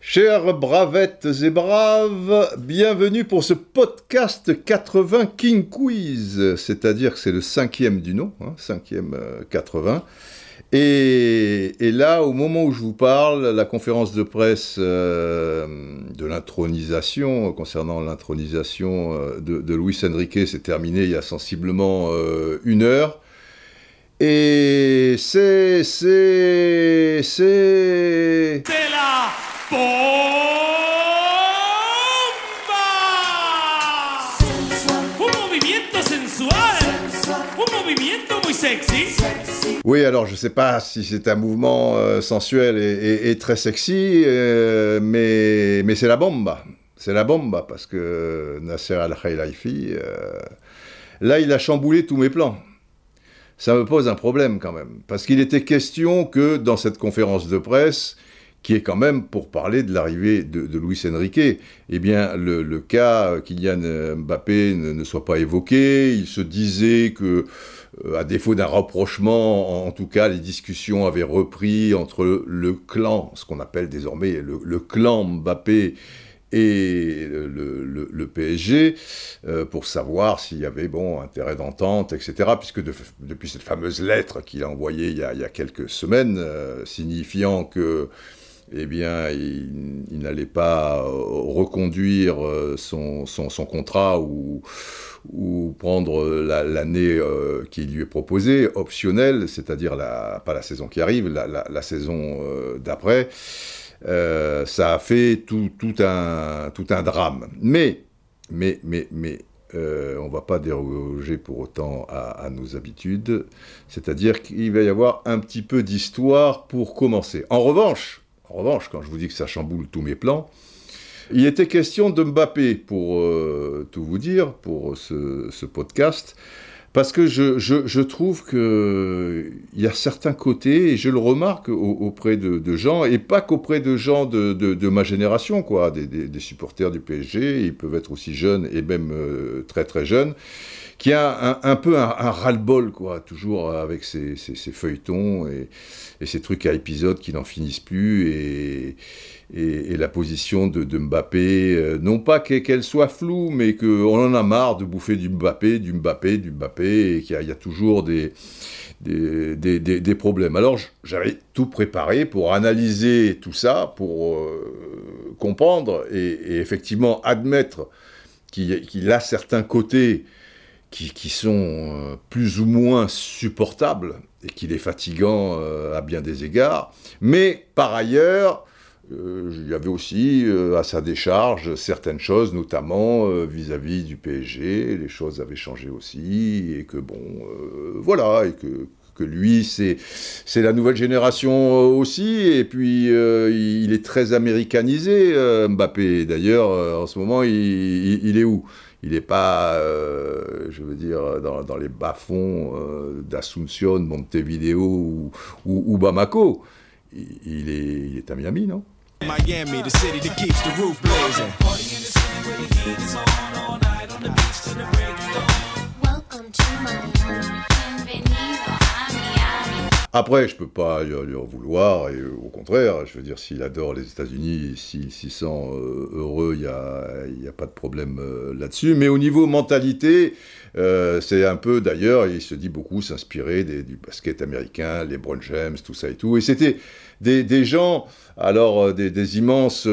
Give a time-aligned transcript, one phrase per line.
[0.00, 7.42] Chers bravettes et braves, bienvenue pour ce podcast 80 King Quiz, c'est-à-dire que c'est le
[7.42, 10.02] cinquième du nom, hein, cinquième euh, 80.
[10.72, 15.66] Et, et là, au moment où je vous parle, la conférence de presse euh,
[16.16, 22.60] de l'intronisation, concernant l'intronisation euh, de, Luis Enrique, s'est terminée il y a sensiblement euh,
[22.64, 23.20] une heure.
[24.18, 28.62] Et c'est, c'est, c'est...
[28.64, 29.28] de la
[29.70, 29.76] bomba.
[35.20, 36.78] Un movimiento sensual.
[37.58, 39.16] Un movimiento muy sexy.
[39.84, 43.56] Oui, alors je sais pas si c'est un mouvement euh, sensuel et, et- et très
[43.56, 46.64] sexy, euh, mais, mais c'est la bomba.
[46.96, 50.40] C'est la bomba, parce que Nasser Al-Khelaifi, euh,
[51.20, 52.56] là, il a chamboulé tous mes plans.
[53.58, 57.48] Ça me pose un problème quand même, parce qu'il était question que dans cette conférence
[57.48, 58.16] de presse,
[58.62, 61.38] qui est quand même pour parler de l'arrivée de, Luis Enrique,
[61.88, 66.12] eh bien, le, cas euh, Kylian Mbappé ne, soit pas évoqué.
[66.14, 67.44] Il se disait que
[68.04, 72.72] euh, à défaut d'un rapprochement, en, en tout cas, les discussions avaient repris entre le
[72.74, 75.94] clan, ce qu'on appelle désormais le, le clan Mbappé
[76.52, 78.96] et le, PSG,
[79.46, 82.34] euh, pour savoir s'il y avait bon intérêt d'entente, etc.
[82.58, 86.84] Puisque de- depuis cette fameuse lettre qu'il a envoyée il y a, quelques semaines, euh,
[86.84, 88.08] signifiant que
[88.72, 92.36] eh bien, il, n'allait pas euh, reconduire
[92.76, 93.24] son,
[93.70, 94.60] contrat ou,
[95.78, 97.18] prendre la- l'année
[97.70, 102.38] qui lui est proposée, optionnelle, c'est-à-dire la, pas la saison qui arrive, la, saison
[102.78, 103.28] d'après,
[104.04, 107.48] euh, ça a fait tout, tout, un, tout un drame.
[107.60, 108.02] Mais,
[108.50, 109.38] mais, mais, mais,
[109.74, 113.46] euh, on va pas déroger pour autant à, nos habitudes,
[113.88, 117.44] c'est-à-dire qu'il va y avoir un petit peu d'histoire pour commencer.
[117.50, 120.48] En revanche, en revanche, quand je vous dis que ça chamboule tous mes plans,
[121.32, 126.36] il était question de Mbappé, pour euh, tout vous dire, pour ce podcast,
[126.96, 132.38] parce que je, trouve qu'il y a certains côtés, et je le remarque au- auprès
[132.38, 136.90] de, gens, et pas qu'auprès de gens de, ma génération, quoi, des, des, des supporters
[136.90, 140.32] du PSG, ils peuvent être aussi jeunes et même euh, très très jeunes,
[140.98, 145.68] qui a un, peu un, ras-le-bol, quoi, toujours avec ces, ces, ces feuilletons et,
[146.20, 148.96] et ces trucs à épisodes qui n'en finissent plus, et,
[149.96, 154.42] la position de, Mbappé, euh, non pas que- qu'elle soit floue, mais qu'on en a
[154.42, 158.32] marre de bouffer du Mbappé, du Mbappé, du Mbappé, et qu'il y, a- toujours des,
[159.00, 160.56] des, des- problèmes.
[160.56, 167.88] Alors j'avais tout préparé pour analyser tout ça, pour euh, comprendre et, effectivement admettre
[168.50, 170.24] qu'il a certains côtés
[170.90, 174.14] qui, sont euh, plus ou moins supportables
[174.44, 176.92] et qu'il est fatigant euh, à bien des égards.
[177.20, 178.64] Mais par ailleurs,
[179.12, 180.44] euh, il y avait aussi
[180.76, 184.96] à sa décharge certaines choses, notamment vis-à-vis du PSG.
[184.96, 187.20] Les choses avaient changé aussi et que bon,
[187.94, 189.96] voilà, et que lui, c'est
[190.62, 195.34] la nouvelle génération aussi, et puis il est très américanisé,
[195.68, 196.26] Mbappé.
[196.26, 198.64] D'ailleurs, en ce moment, il- il est où?
[199.02, 205.30] Il n'est pas, euh, je veux dire, dans, dans les bas-fonds euh, d'Asunción, Montevideo ou,
[205.64, 206.62] ou- ou Bamako.
[207.12, 208.82] Il, il est, il est à Miami, non?
[209.22, 211.52] Miami, the city that keeps the roof blazing.
[216.02, 217.62] Welcome to Miami.
[220.18, 223.62] Après, je peux pas lui, en vouloir, et euh, au contraire, je veux dire, s'il
[223.62, 228.54] adore les États-Unis, s'il s'y sent euh, heureux, il n'y a, pas de problème euh,
[228.58, 228.94] là-dessus.
[228.94, 230.32] Mais au niveau mentalité,
[231.20, 235.76] c'est un peu, d'ailleurs, il se dit beaucoup s'inspirer du basket américain, les LeBron James,
[235.84, 236.38] tout ça et tout.
[236.38, 236.78] Et c'était
[237.20, 238.06] des, gens,
[238.38, 239.86] alors, des, immenses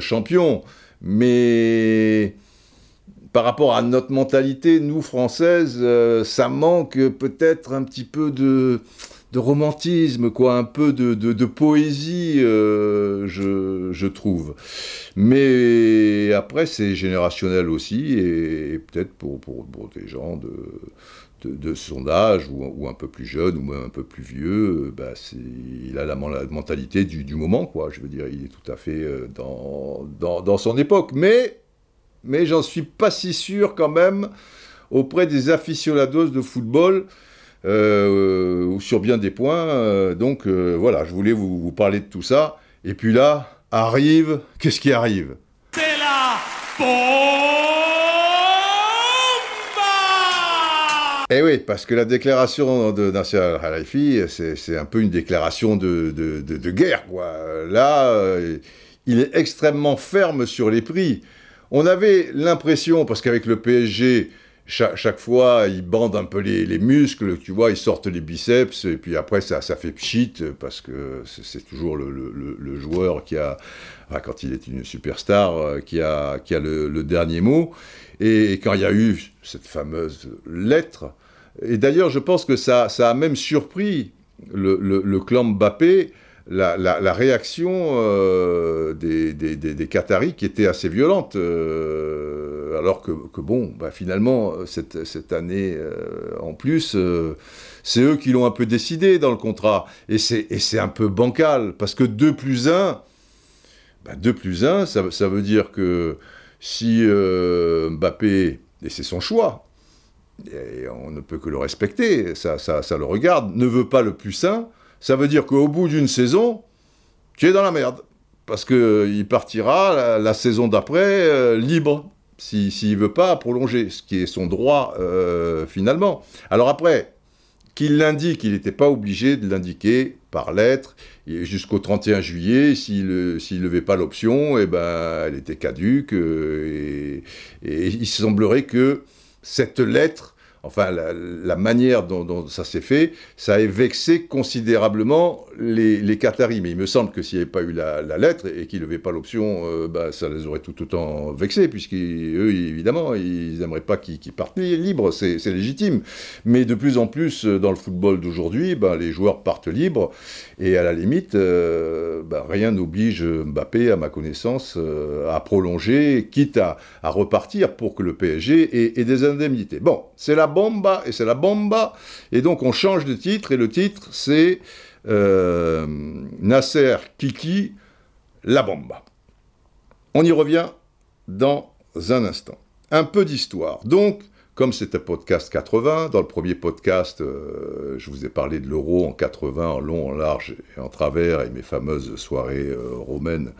[0.00, 0.64] champions,
[1.00, 2.34] mais
[3.32, 5.82] par rapport à notre mentalité, nous, françaises,
[6.24, 8.80] ça manque peut-être un petit peu de,
[9.32, 14.54] de romantisme, quoi, un peu de, de, poésie, euh, je, je trouve.
[15.16, 22.48] Mais après, c'est générationnel aussi, et, peut-être pour, pour, des gens de, de, son âge,
[22.50, 26.14] ou, un peu plus jeunes, ou un peu plus vieux, euh, bah, il a la,
[26.14, 27.88] la mentalité du, du moment, quoi.
[27.90, 31.12] Je veux dire, il est tout à fait euh, dans, dans, dans son époque.
[31.14, 31.56] Mais
[32.24, 34.28] mais j'en suis pas si sûr quand même
[34.90, 37.06] auprès des aficionados de football
[37.64, 39.68] euh, ou sur bien des points.
[39.68, 42.56] euh, donc euh, voilà, je voulais vous, vous parler de tout ça.
[42.84, 45.36] Et puis là, arrive, qu'est-ce qui arrive?
[45.74, 46.36] De la
[46.78, 46.88] bomba.
[51.30, 55.76] Eh oui, parce que la déclaration de Nasser Al-Khelaifi, c'est c'est un peu une déclaration
[55.76, 57.32] de, de- de- de guerre, quoi.
[57.70, 58.58] Là, euh,
[59.06, 61.22] il est extrêmement ferme sur les prix.
[61.70, 64.30] On avait l'impression, parce qu'avec le PSG,
[64.72, 68.22] cha- chaque, fois, ils bandent un peu les, les muscles, tu vois, ils sortent les
[68.22, 73.36] biceps, et puis après, ça, ça fait pchit, parce que c'est toujours le, joueur qui
[73.36, 73.58] a,
[74.24, 77.72] quand il est une superstar, euh, qui a, qui a le, dernier mot.
[78.18, 81.12] Et quand il y a eu cette fameuse lettre,
[81.60, 84.12] et d'ailleurs, je pense que ça, ça a même surpris
[84.52, 86.12] le clan Mbappé,
[86.48, 91.36] la, la- réaction euh, des, des, des- Qataris qui était assez violente.
[91.36, 96.96] euh, alors que, que bon, bah, finalement, cette, cette année euh, en plus,
[97.82, 99.86] c'est eux qui l'ont un peu décidé dans le contrat.
[100.08, 103.00] Et c'est un peu bancal, parce que 2 plus 1,
[104.04, 106.16] bah, 2 plus 1, ça, ça veut dire que
[106.60, 109.66] si Mbappé, et c'est son choix,
[110.52, 114.02] et on ne peut que le respecter, ça, ça, ça le regarde, ne veut pas
[114.02, 114.68] le plus 1,
[115.02, 116.62] ça veut dire qu'au bout d'une saison,
[117.36, 118.00] tu es dans la merde.
[118.46, 122.08] Parce qu'il partira la, saison d'après euh, libre,
[122.38, 126.22] s'il si, ne veut pas prolonger, ce qui est son droit euh, finalement.
[126.50, 127.14] Alors après,
[127.74, 130.94] qu'il l'indique, il n'était pas obligé de l'indiquer par lettre,
[131.26, 137.20] et jusqu'au 31 juillet, s'il ne levait pas l'option, eh ben, elle était caduque, euh,
[137.64, 139.02] et il semblerait que
[139.42, 140.31] cette lettre
[140.62, 146.60] enfin la, manière dont, ça s'est fait, ça a vexé considérablement les, Qataris.
[146.60, 148.98] Mais il me semble que s'il n'y avait pas eu la, lettre et qu'ils n'avaient
[148.98, 153.96] pas l'option, euh, bah, ça les aurait tout autant vexés, puisqu'eux, évidemment, ils n'aimeraient pas
[153.96, 156.02] qu'ils qu partent libres, c'est légitime.
[156.44, 160.12] Mais de plus en plus, dans le football d'aujourd'hui, bah, les joueurs partent libres,
[160.60, 166.28] et à la limite, euh, bah, rien n'oblige Mbappé, à ma connaissance, euh, à prolonger,
[166.30, 169.80] quitte à, repartir pour que le PSG ait, ait des indemnités.
[169.80, 171.94] Bon, c'est la bomba, et c'est la bomba,
[172.30, 174.60] et donc on change de titre, et le titre c'est
[175.08, 175.86] euh,
[176.40, 177.72] Nasser Kiki,
[178.44, 179.02] la bomba.
[180.14, 180.68] On y revient
[181.26, 181.72] dans
[182.10, 182.58] un instant.
[182.90, 183.80] Un peu d'histoire.
[183.84, 184.22] Donc,
[184.54, 189.06] comme c'était podcast 80, dans le premier podcast, euh, je vous ai parlé de l'euro
[189.06, 193.52] en 80, en long, en large et en travers, et mes fameuses soirées euh, romaines.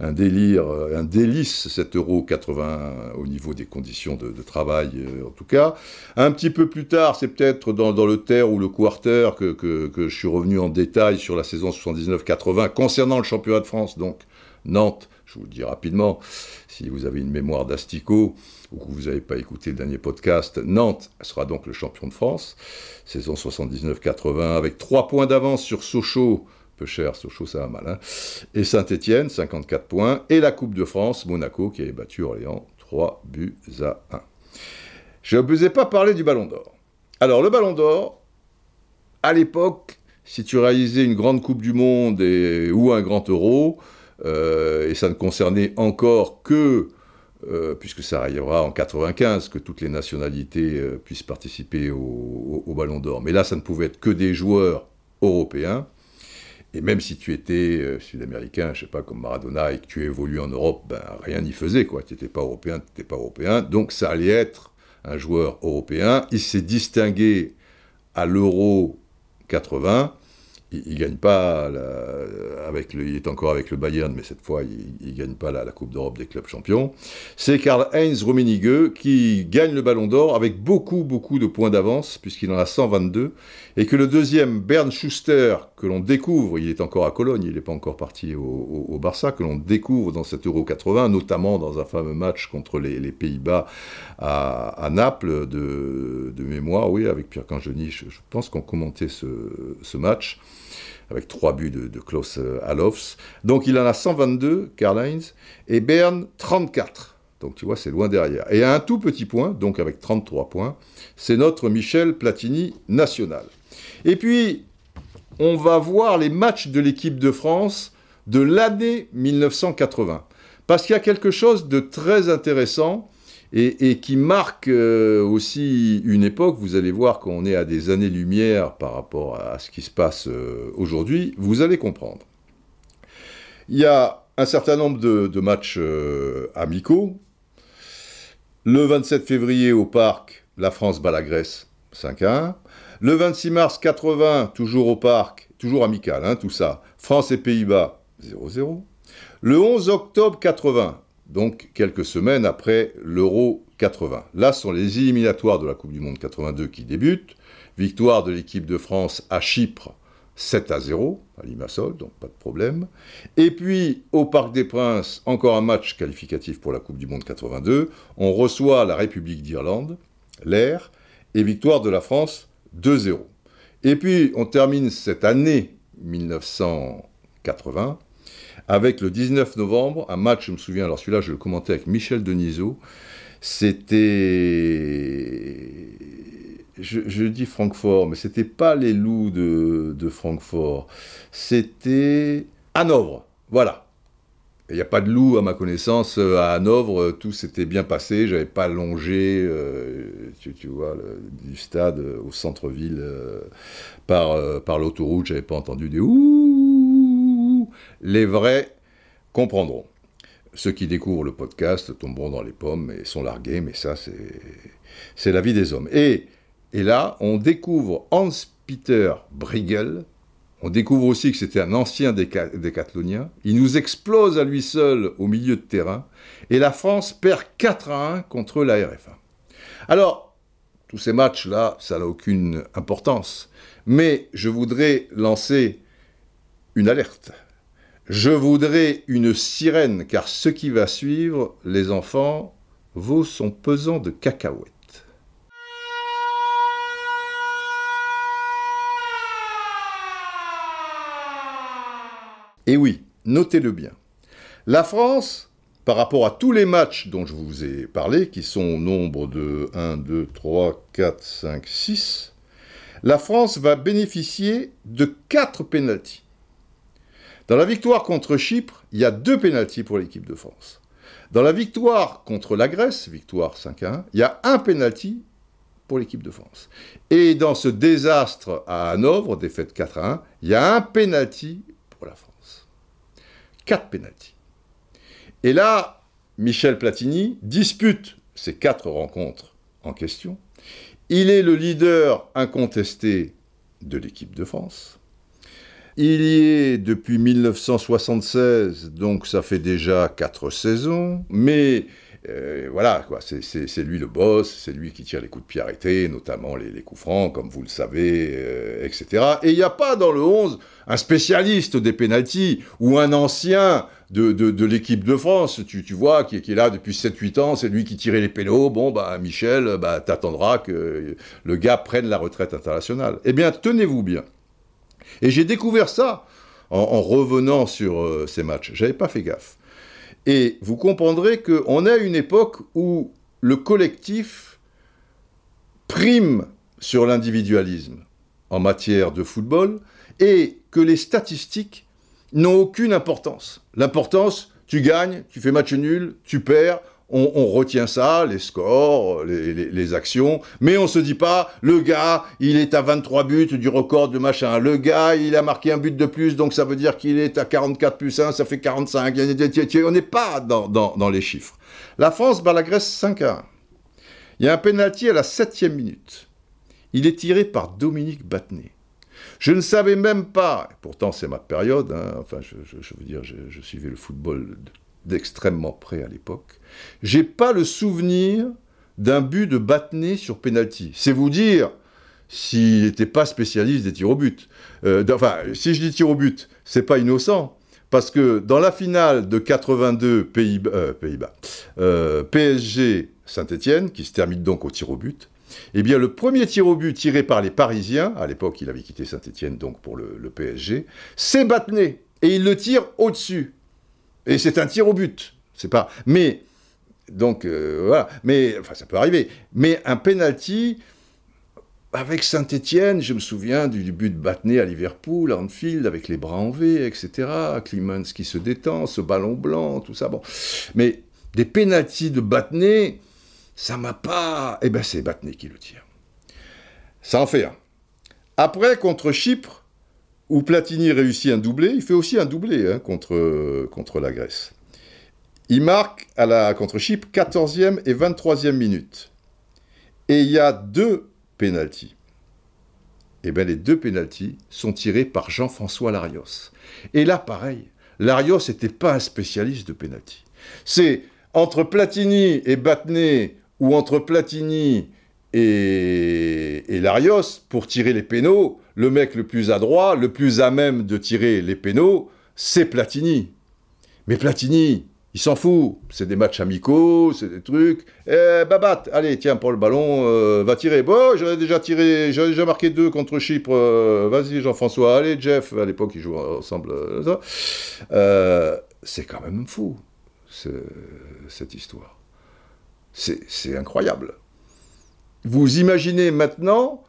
[0.00, 5.30] Un délire, un délice cet euro 80 au niveau des conditions de, travail, euh, en
[5.30, 5.74] tout cas.
[6.16, 10.16] Un petit peu plus tard, c'est peut-être dans, le terre ou le quarter que, je
[10.16, 14.20] suis revenu en détail sur la saison 79-80 concernant le championnat de France, donc
[14.64, 15.10] Nantes.
[15.26, 16.20] Je vous le dis rapidement,
[16.68, 18.34] si vous avez une mémoire d'asticot,
[18.72, 22.56] ou vous n'avez pas écouté le dernier podcast, Nantes sera donc le champion de France,
[23.04, 27.98] saison 79-80, avec 3 points d'avance sur Sochaux, peu cher, Sochaux ça va mal, hein,
[28.54, 33.22] et Saint-Étienne, 54 points, et la Coupe de France, Monaco, qui avait battu Orléans, 3
[33.24, 34.20] buts à 1.
[35.22, 36.74] Je ne vous ai pas parlé du Ballon d'Or.
[37.20, 38.22] Alors, le Ballon d'Or,
[39.22, 43.78] à l'époque, si tu réalisais une grande Coupe du Monde et, ou un grand Euro,
[44.24, 46.88] euh, et ça ne concernait encore que
[47.46, 52.98] euh, puisque ça arrivera en 95, que toutes les nationalités euh, puissent participer au, Ballon
[52.98, 53.22] d'Or.
[53.22, 54.88] Mais là, ça ne pouvait être que des joueurs
[55.22, 55.86] européens.
[56.74, 60.04] Et même si tu étais euh, sud-américain, je sais pas, comme Maradona, et que tu
[60.04, 61.86] évolues en Europe, ben, rien n'y faisait.
[61.86, 63.62] Tu n'étais pas européen, tu n'étais pas européen.
[63.62, 64.72] Donc ça allait être
[65.04, 66.26] un joueur européen.
[66.32, 67.54] Il s'est distingué
[68.14, 68.98] à l'Euro
[69.46, 70.17] 80
[70.70, 71.70] il ne gagne pas,
[72.66, 75.50] avec le, il est encore avec le Bayern, mais cette fois, il ne gagne pas
[75.50, 76.92] la, la Coupe d'Europe des clubs champions.
[77.36, 82.50] C'est Karl-Heinz Rummenigge qui gagne le Ballon d'Or avec beaucoup, beaucoup de points d'avance, puisqu'il
[82.50, 83.32] en a 122,
[83.80, 87.54] et que le deuxième, Bernd Schuster, que l'on découvre, il est encore à Cologne, il
[87.54, 91.78] n'est pas encore parti au, Barça, que l'on découvre dans cet Euro 80, notamment dans
[91.78, 93.68] un fameux match contre les, Pays-Bas
[94.18, 99.26] à, Naples, de, mémoire, oui, avec Pierre Canjoni, je, je pense qu'on commentait ce,
[99.80, 100.40] ce match
[101.12, 103.16] avec trois buts de, Klaus Allofs.
[103.44, 105.34] Donc il en a 122, Karl-Heinz,
[105.68, 107.14] et Bern 34.
[107.38, 108.52] Donc tu vois, c'est loin derrière.
[108.52, 110.76] Et à un tout petit point, donc avec 33 points,
[111.14, 113.44] c'est notre Michel Platini national.
[114.08, 114.64] Et puis,
[115.38, 117.92] on va voir les matchs de l'équipe de France
[118.26, 120.24] de l'année 1980.
[120.66, 123.10] Parce qu'il y a quelque chose de très intéressant
[123.52, 126.56] et, qui marque euh, aussi une époque.
[126.58, 130.26] Vous allez voir qu'on est à des années-lumière par rapport à ce qui se passe
[130.26, 131.34] euh, aujourd'hui.
[131.36, 132.24] Vous allez comprendre.
[133.68, 137.18] Il y a un certain nombre de, matchs euh, amicaux.
[138.64, 142.56] Le 27 février au Parc, la France bat la Grèce 5 à 1.
[143.00, 146.82] Le 26 mars 80, toujours au Parc, toujours amical, hein, tout ça.
[146.96, 148.82] France et Pays-Bas 0-0.
[149.40, 154.24] Le 11 octobre 80, donc quelques semaines après l'Euro 80.
[154.34, 157.36] Là sont les éliminatoires de la Coupe du Monde 82 qui débutent.
[157.76, 159.94] Victoire de l'équipe de France à Chypre
[160.34, 162.88] 7 à 0 à Limassol, donc pas de problème.
[163.36, 167.22] Et puis au Parc des Princes, encore un match qualificatif pour la Coupe du Monde
[167.22, 167.90] 82.
[168.16, 169.98] On reçoit la République d'Irlande,
[170.44, 170.90] l'air,
[171.34, 173.18] et victoire de la France 2-0.
[173.84, 177.98] Et puis on termine cette année 1980
[178.66, 181.86] avec le 19 novembre, un match, je me souviens, alors celui-là je le commentais avec
[181.86, 182.78] Michel Denisot,
[183.40, 183.86] c'était
[186.78, 190.86] je, dis Francfort, mais c'était pas les loups de Francfort,
[191.32, 193.87] c'était Hanovre, voilà.
[194.70, 197.84] Il n'y a pas de loups à ma connaissance euh, à Hanovre, tout s'était bien
[197.84, 200.94] passé, j'avais pas longé, euh, tu, vois,
[201.42, 203.40] du stade au centre-ville euh,
[204.06, 207.70] par, euh, par l'autoroute, j'avais pas entendu des ouh.
[208.02, 208.74] Les vrais
[209.32, 209.86] comprendront.
[210.54, 213.94] Ceux qui découvrent le podcast tomberont dans les pommes et sont largués, mais ça,
[215.16, 215.88] c'est la vie des hommes.
[215.92, 216.26] Et
[216.72, 220.04] et là, on découvre Hans-Peter Briegel.
[220.60, 223.30] On découvre aussi que c'était un ancien décathlonien.
[223.44, 226.06] Il nous explose à lui seul au milieu de terrain.
[226.50, 229.16] Et la France perd 4 à 1 contre la RFA.
[229.86, 230.36] Alors,
[230.88, 233.50] tous ces matchs-là, ça n'a aucune importance.
[233.86, 235.80] Mais je voudrais lancer
[236.74, 237.30] une alerte.
[238.08, 242.56] Je voudrais une sirène, car ce qui va suivre, les enfants,
[242.94, 244.72] vaut son pesant de cacahuètes.
[252.68, 253.92] Et oui, notez-le bien.
[254.66, 255.50] La France,
[255.86, 259.26] par rapport à tous les matchs dont je vous ai parlé, qui sont au nombre
[259.26, 262.34] de 1, 2, 3, 4, 5, 6,
[263.02, 266.24] la France va bénéficier de 4 pénalties.
[267.46, 270.82] Dans la victoire contre Chypre, il y a 2 pénalties pour l'équipe de France.
[271.32, 275.22] Dans la victoire contre la Grèce, victoire 5 à 1, il y a un pénalty
[275.86, 276.68] pour l'équipe de France.
[277.08, 281.62] Et dans ce désastre à Hanovre, défaite 4 à 1, il y a un pénalty
[281.88, 282.27] pour la France.
[283.68, 284.34] 4 pénalties.
[285.42, 286.00] Et là,
[286.38, 290.38] Michel Platini dispute ces quatre rencontres en question.
[291.10, 293.34] Il est le leader incontesté
[293.82, 294.98] de l'équipe de France.
[295.98, 301.86] Il y est depuis 1976, donc ça fait déjà quatre saisons, mais
[302.28, 305.60] euh, voilà, quoi, c'est lui le boss, c'est lui qui tire les coups de pied
[305.60, 309.36] arrêtés, notamment les, les coups francs, comme vous le savez, euh, etc.
[309.42, 310.58] Et il n'y a pas dans le 11
[310.88, 316.54] un spécialiste des pénalties ou un ancien de, l'équipe de France, tu, vois, qui, est
[316.54, 320.58] là depuis 7-8 ans, c'est lui qui tirait les pénaux, bon, bah, Michel, bah, t'attendras
[320.58, 323.18] que le gars prenne la retraite internationale.
[323.24, 324.24] Eh bien, tenez-vous bien.
[325.20, 326.24] Et j'ai découvert ça
[326.70, 328.70] en, en revenant sur euh, ces matchs.
[328.74, 329.57] J'avais pas fait gaffe.
[330.26, 334.58] Et vous comprendrez qu'on a une époque où le collectif
[335.86, 336.46] prime
[336.78, 338.04] sur l'individualisme
[338.50, 339.80] en matière de football
[340.20, 341.86] et que les statistiques
[342.32, 343.62] n'ont aucune importance.
[343.74, 349.94] L'importance, tu gagnes, tu fais match nul, tu perds, on, retient ça, les scores, les,
[349.94, 354.08] actions, mais on se dit pas, le gars, il est à 23 buts du record
[354.10, 356.98] de machin, le gars, il a marqué un but de plus, donc ça veut dire
[356.98, 359.14] qu'il est à 44 plus 1, ça fait 45,
[359.84, 361.56] on n'est pas dans, les chiffres.
[361.96, 363.44] La France bat la Grèce 5 à 1.
[364.40, 366.28] Il y a un penalty à la septième minute.
[366.92, 368.72] Il est tiré par Dominique Battenet.
[369.40, 373.34] Je ne savais même pas, pourtant c'est ma période, hein, enfin je, veux dire, je,
[373.48, 374.56] je suivais le football
[375.04, 376.60] d'extrêmement près à l'époque.
[377.02, 378.46] J'ai pas le souvenir
[378.98, 380.92] d'un but de Battenet sur penalty.
[380.94, 381.70] C'est vous dire
[382.28, 384.48] s'il n'était pas spécialiste des tirs au but.
[384.84, 387.56] Euh, enfin, si je dis tir au but, c'est pas innocent.
[387.90, 391.18] Parce que dans la finale de 82 Pays-Bas, euh, Pays
[391.78, 395.30] euh, PSG Saint-Etienne, qui se termine donc au tir au but,
[395.72, 398.82] eh bien, le premier tir au but tiré par les Parisiens, à l'époque, il avait
[398.82, 400.86] quitté Saint-Etienne donc pour le, PSG,
[401.16, 402.02] c'est Battenet.
[402.20, 403.54] Et il le tire au-dessus.
[404.28, 405.34] Et c'est un tir au but.
[405.54, 405.88] C'est pas.
[406.06, 406.42] Mais
[407.10, 408.08] donc euh, voilà.
[408.22, 409.28] Mais enfin, ça peut arriver.
[409.54, 410.78] Mais un penalty
[411.92, 416.18] avec Saint-Étienne, je me souviens du, but de Battenet à Liverpool, à Anfield, avec les
[416.18, 417.28] bras en V, etc.
[417.64, 420.08] Clemens qui se détend, ce ballon blanc, tout ça.
[420.08, 420.20] Bon,
[420.74, 421.02] mais
[421.34, 422.98] des penalties de Battenet,
[423.56, 424.58] ça m'a pas.
[424.62, 425.84] Eh ben, c'est Battenet qui le tire.
[427.00, 427.56] Ça en fait un.
[428.36, 429.64] Après, contre Chypre,
[430.28, 434.52] où Platini réussit un doublé, il fait aussi un doublé hein, contre, contre la Grèce.
[435.48, 439.10] Il marque à la, contre Chypre 14e et 23e minute.
[440.08, 441.08] Et il y a deux
[441.38, 441.94] pénalties.
[443.24, 446.52] Et bien les deux pénalties sont tirés par Jean-François Larios.
[446.92, 447.68] Et là, pareil,
[447.98, 450.24] Larios n'était pas un spécialiste de pénalty.
[450.64, 451.02] C'est
[451.34, 454.88] entre Platini et Battenet, ou entre Platini
[455.34, 460.86] et, Larios, pour tirer les pénaux, le mec le plus adroit, le plus à même
[460.86, 463.30] de tirer les pénaux, c'est Platini.
[464.06, 465.76] Mais Platini, il s'en fout.
[465.90, 467.84] C'est des matchs amicaux, c'est des trucs.
[468.06, 470.82] Eh, Babat, allez, tiens, pour le ballon, euh, va tirer.
[470.82, 473.50] Bon, j'avais déjà tiré, j'avais déjà marqué deux contre Chypre.
[473.52, 474.98] euh, Vas-y, Jean-François.
[474.98, 475.52] Allez, Jeff.
[475.52, 476.72] À l'époque, ils jouaient ensemble.
[477.92, 479.76] euh, c'est quand même fou,
[480.30, 480.48] ce-
[481.28, 481.98] cette histoire.
[482.92, 484.14] C'est incroyable.
[485.24, 486.84] Vous imaginez maintenant,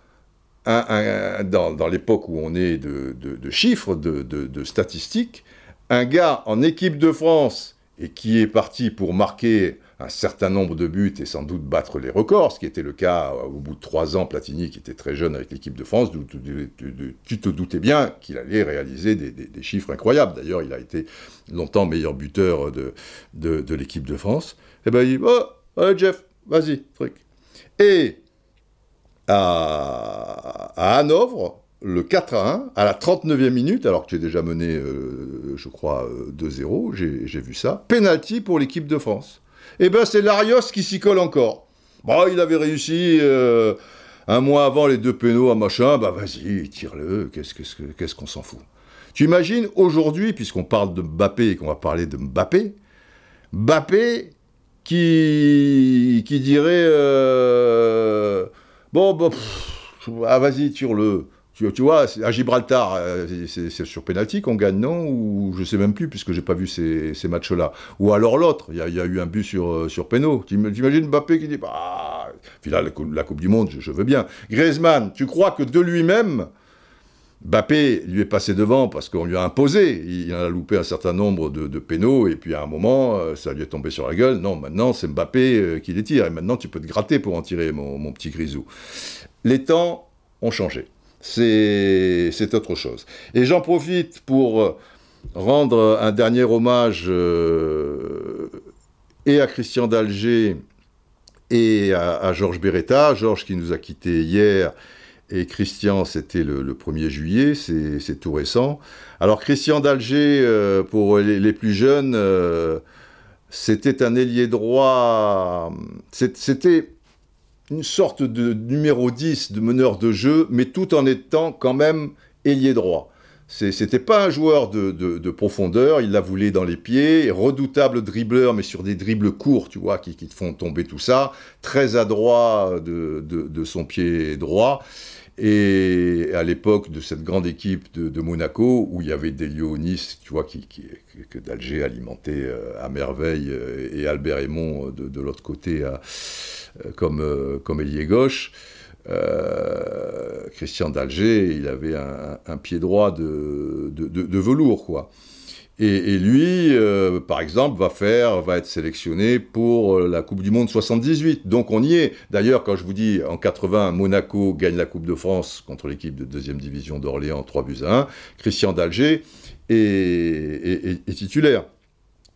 [0.66, 5.44] dans, l'époque où on est de, chiffres, de, statistiques,
[5.90, 10.76] un gars en équipe de France et qui est parti pour marquer un certain nombre
[10.76, 13.76] de buts et sans doute battre les records, ce qui était le cas au bout
[13.76, 16.10] de trois ans, Platini qui était très jeune avec l'équipe de France,
[17.26, 20.36] tu te doutais bien qu'il allait réaliser des, chiffres incroyables.
[20.36, 21.06] D'ailleurs, il a été
[21.52, 24.56] longtemps meilleur buteur de, l'équipe de France.
[24.86, 25.44] Et ben il dit, oh,
[25.76, 27.16] allez Jeff, vas-y, truc.
[27.80, 28.18] Et
[29.28, 34.68] à, Hanovre, le 4 à 1, à la 39e minute, alors que es déjà mené,
[34.76, 39.42] euh, je crois, euh, 2-0, j'ai j'ai vu ça, penalty pour l'équipe de France.
[39.80, 41.68] Et ben c'est Larios qui s'y colle encore.
[42.04, 43.76] Bon, il avait réussi euh,
[44.28, 48.16] un mois avant les deux pénaux à machin, bah vas-y, tire-le, qu'est-ce qu'est-ce que- qu'est-ce
[48.16, 48.60] qu'on s'en fout?
[49.14, 52.74] Tu imagines aujourd'hui, puisqu'on parle de Mbappé et qu'on va parler de Mbappé,
[53.54, 54.32] Mbappé
[54.90, 58.46] qui, qui dirait euh,
[58.92, 59.30] Bon, bon,
[60.26, 61.28] ah, vas-y, tire-le.
[61.54, 65.06] Tu, tu vois, à Gibraltar, euh, c'est sur pénalty qu'on gagne, non?
[65.08, 67.72] Ou je sais même plus, puisque j'ai pas vu ces, ces matchs-là.
[68.00, 70.44] Ou alors l'autre, il y, a- eu un but sur, euh, sur péno.
[70.48, 72.32] T'im- T'imagines Mbappé qui dit Bah,
[72.66, 74.26] la coupe du Monde, je, je veux bien.
[74.50, 76.48] Griezmann, tu crois que de lui-même,
[77.46, 80.04] Mbappé lui est passé devant parce qu'on lui a imposé.
[80.06, 83.36] Il en a loupé un certain nombre de, pénaux et puis à un moment, euh,
[83.36, 84.38] ça lui est tombé sur la gueule.
[84.38, 86.26] Non, maintenant, c'est Mbappé euh, qui les tire.
[86.26, 88.66] Et maintenant, tu peux te gratter pour en tirer, mon, petit grisou.
[89.46, 90.10] Les temps
[90.42, 90.88] ont changé.
[91.22, 93.06] C'est autre chose.
[93.34, 94.78] Et j'en profite pour euh,
[95.34, 97.10] rendre un dernier hommage
[99.26, 100.58] et à Christian d'Alger
[101.50, 103.16] et à, à Georges Beretta.
[103.16, 104.74] Georges qui nous a quittés hier
[105.32, 108.80] et Christian, c'était le, le 1er juillet, c'est tout récent.
[109.20, 112.80] Alors Christian d'Alger, euh, pour les, plus jeunes, euh,
[113.50, 115.74] c'était un ailier droit,
[116.12, 116.94] c'est- c'était
[117.72, 122.12] une sorte de numéro 10 de meneur de jeu, mais tout en étant quand même
[122.46, 123.09] ailier droit.
[123.52, 128.04] C'était pas un joueur de, de- de profondeur, il la voulait dans les pieds, redoutable
[128.04, 131.32] dribbleur, mais sur des dribbles courts, tu vois, qui, te font tomber tout ça,
[131.64, 134.86] très adroit de, son pied droit.
[135.40, 140.20] Et à l'époque de cette grande équipe de, Monaco, où il y avait des Lyonis,
[140.22, 145.42] tu vois, que, d'Alger alimentait euh, à merveille, euh, et Albert Aymon euh, de, l'autre
[145.42, 145.84] côté
[146.96, 148.52] comme, comme ailier gauche,
[149.08, 153.92] euh, Christian d'Alger, il avait un, pied droit de,
[154.40, 155.10] velours, quoi.
[155.82, 160.52] Et, lui, euh, par exemple, va faire, va être sélectionné pour euh, la Coupe du
[160.52, 161.48] Monde 78.
[161.48, 162.12] Donc on y est.
[162.32, 166.16] D'ailleurs, quand je vous dis en 80, Monaco gagne la Coupe de France contre l'équipe
[166.16, 168.08] de deuxième division d'Orléans, 3 buts à 1.
[168.40, 169.24] Christian d'Alger
[169.70, 171.64] est titulaire.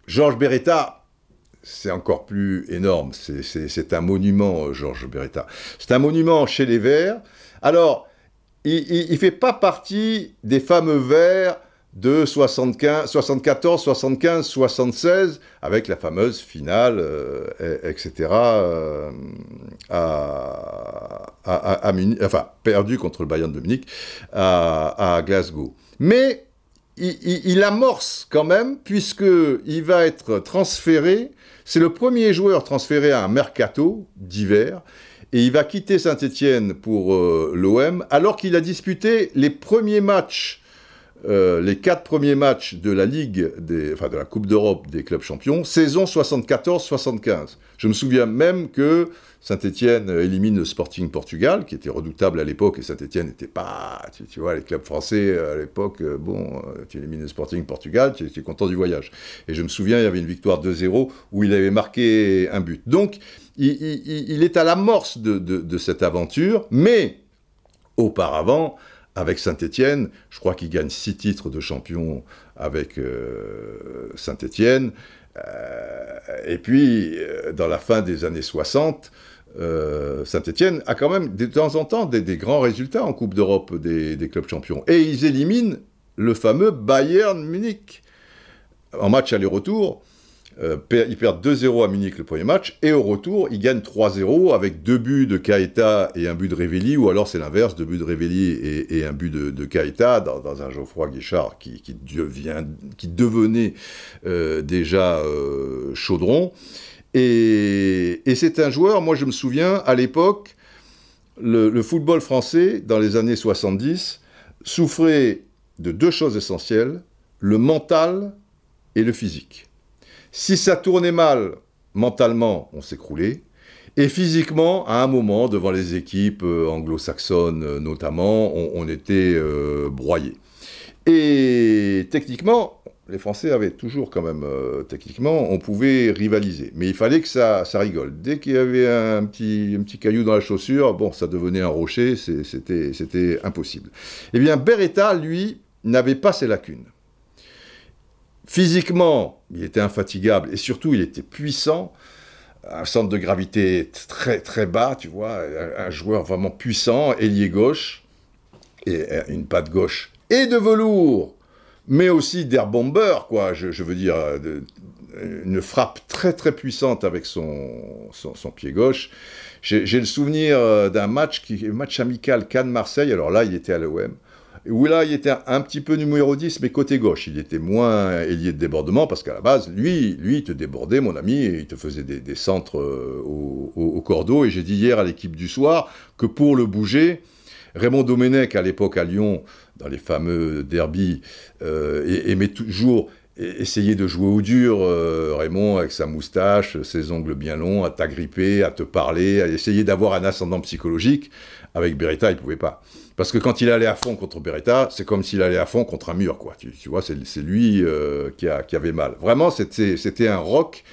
[0.08, 1.03] Georges Beretta,
[1.64, 3.12] c'est encore plus énorme.
[3.14, 5.48] C'est- un monument, euh, Georges Beretta.
[5.80, 7.22] C'est un monument chez les Verts.
[7.62, 8.08] Alors,
[8.66, 11.58] il ne fait pas partie des fameux Verts
[11.94, 17.00] de 75, 74, 75, 76, avec la fameuse finale,
[17.60, 19.12] et- etc., euh,
[22.98, 23.86] contre le Bayern de Munich
[24.32, 25.76] à, Glasgow.
[26.00, 26.46] Mais
[26.98, 31.32] il- il amorce quand même, puisqu'il va être transféré,
[31.66, 34.82] c'est le premier joueur transféré à un mercato d'hiver,
[35.32, 40.63] et il va quitter Saint-Étienne pour euh, l'OM, alors qu'il a disputé les premiers matchs
[41.26, 43.52] euh, les quatre premiers matchs de la Ligue,
[43.94, 47.58] enfin de la Coupe d'Europe des clubs champions, saison 74-75.
[47.78, 49.10] Je me souviens même que
[49.44, 54.24] Saint-Etienne élimine le Sporting Portugal, qui était redoutable à l'époque, et Saint-Etienne n'était pas, tu,
[54.24, 58.14] tu vois, les clubs français à l'époque, euh, bon, euh, tu élimines le Sporting Portugal,
[58.16, 59.12] tu es content du voyage.
[59.50, 62.62] Et je me souviens, il y avait une victoire 2-0 où il avait marqué un
[62.62, 62.82] but.
[62.88, 63.20] Donc,
[63.58, 67.20] il, est à l'amorce de cette aventure, mais
[67.98, 68.78] auparavant,
[69.16, 72.24] avec Saint-Étienne, je crois qu'il gagne six titres de champion
[72.56, 74.92] avec euh, Saint-Étienne.
[75.38, 79.12] Euh, et puis, euh, dans la fin des années 60,
[79.60, 83.76] euh, Saint-Étienne a quand même de temps en temps des, grands résultats en Coupe d'Europe
[83.76, 84.84] des clubs champions.
[84.88, 85.78] Et ils éliminent
[86.16, 88.04] le fameux Bayern Munich
[89.00, 90.04] en match aller-retour.
[90.62, 94.54] Euh, ils perdent 2-0 à Munich le premier match, et au retour, ils gagnent 3-0
[94.54, 97.86] avec deux buts de Caeta et un but de Révelli, ou alors c'est l'inverse, deux
[97.86, 98.52] buts de Révelli
[98.90, 102.66] et, un but de, de Caeta dans, un Geoffroy Guichard qui, devient,
[102.98, 103.74] qui devenait
[104.26, 106.52] euh, déjà euh, chaudron.
[107.14, 110.56] Et, c'est un joueur, moi je me souviens, à l'époque,
[111.42, 114.22] le football français, dans les années 70,
[114.64, 115.42] souffrait
[115.80, 117.02] de deux choses essentielles,
[117.40, 118.34] le mental
[118.96, 119.68] et le physique.
[120.36, 121.52] Si ça tournait mal
[121.94, 123.44] mentalement, on s'écroulait.
[123.98, 129.90] Et physiquement, à un moment, devant les équipes euh, anglo-saxonnes euh, notamment, on, était euh,
[129.92, 130.34] broyés.
[131.06, 136.72] Et techniquement, les Français avaient toujours quand même, euh, techniquement, on pouvait rivaliser.
[136.74, 138.20] Mais il fallait que ça, rigole.
[138.20, 141.62] Dès qu'il y avait un petit, un petit caillou dans la chaussure, bon, ça devenait
[141.62, 143.92] un rocher, c'était impossible.
[144.34, 146.86] Eh bien, Beretta, lui, n'avait pas ces lacunes.
[148.46, 151.94] Physiquement, il était infatigable et surtout, il était puissant.
[152.70, 155.42] Un centre de gravité très très bas, tu vois,
[155.78, 158.04] un, joueur vraiment puissant, ailier gauche,
[158.86, 161.36] et euh, une patte gauche et de velours,
[161.88, 164.62] mais aussi d'air bomber, quoi, je, veux dire, euh,
[165.46, 169.10] une frappe très très puissante avec son, son, pied gauche.
[169.62, 173.74] J'ai j'ai le souvenir euh, d'un match, qui, match amical Cannes-Marseille, alors là, il était
[173.74, 174.16] à l'OM,
[174.70, 177.28] où là, il était un, petit peu numéro 10, mais côté gauche.
[177.28, 181.02] Il était moins ailier de débordement, parce qu'à la base, lui, lui, il te débordait,
[181.02, 184.46] mon ami, et il te faisait des, centres euh, au, au- au cordeau.
[184.46, 187.22] Et j'ai dit hier à l'équipe du soir que pour le bouger,
[187.76, 189.44] Raymond Domenech, à l'époque à Lyon,
[189.78, 191.22] dans les fameux derbies,
[191.62, 197.12] euh, aimait toujours e- essayer de jouer au dur, euh, Raymond, avec sa moustache, ses
[197.12, 201.32] ongles bien longs, à t'agripper, à te parler, à essayer d'avoir un ascendant psychologique.
[201.74, 202.82] Avec Beretta, il pouvait pas.
[203.16, 205.86] Parce que quand il allait à fond contre Beretta, c'est comme s'il allait à fond
[205.86, 206.56] contre un mur, quoi.
[206.58, 209.16] Tu, vois, c'est lui euh, qui, avait mal.
[209.22, 210.84] Vraiment, c'était un rock.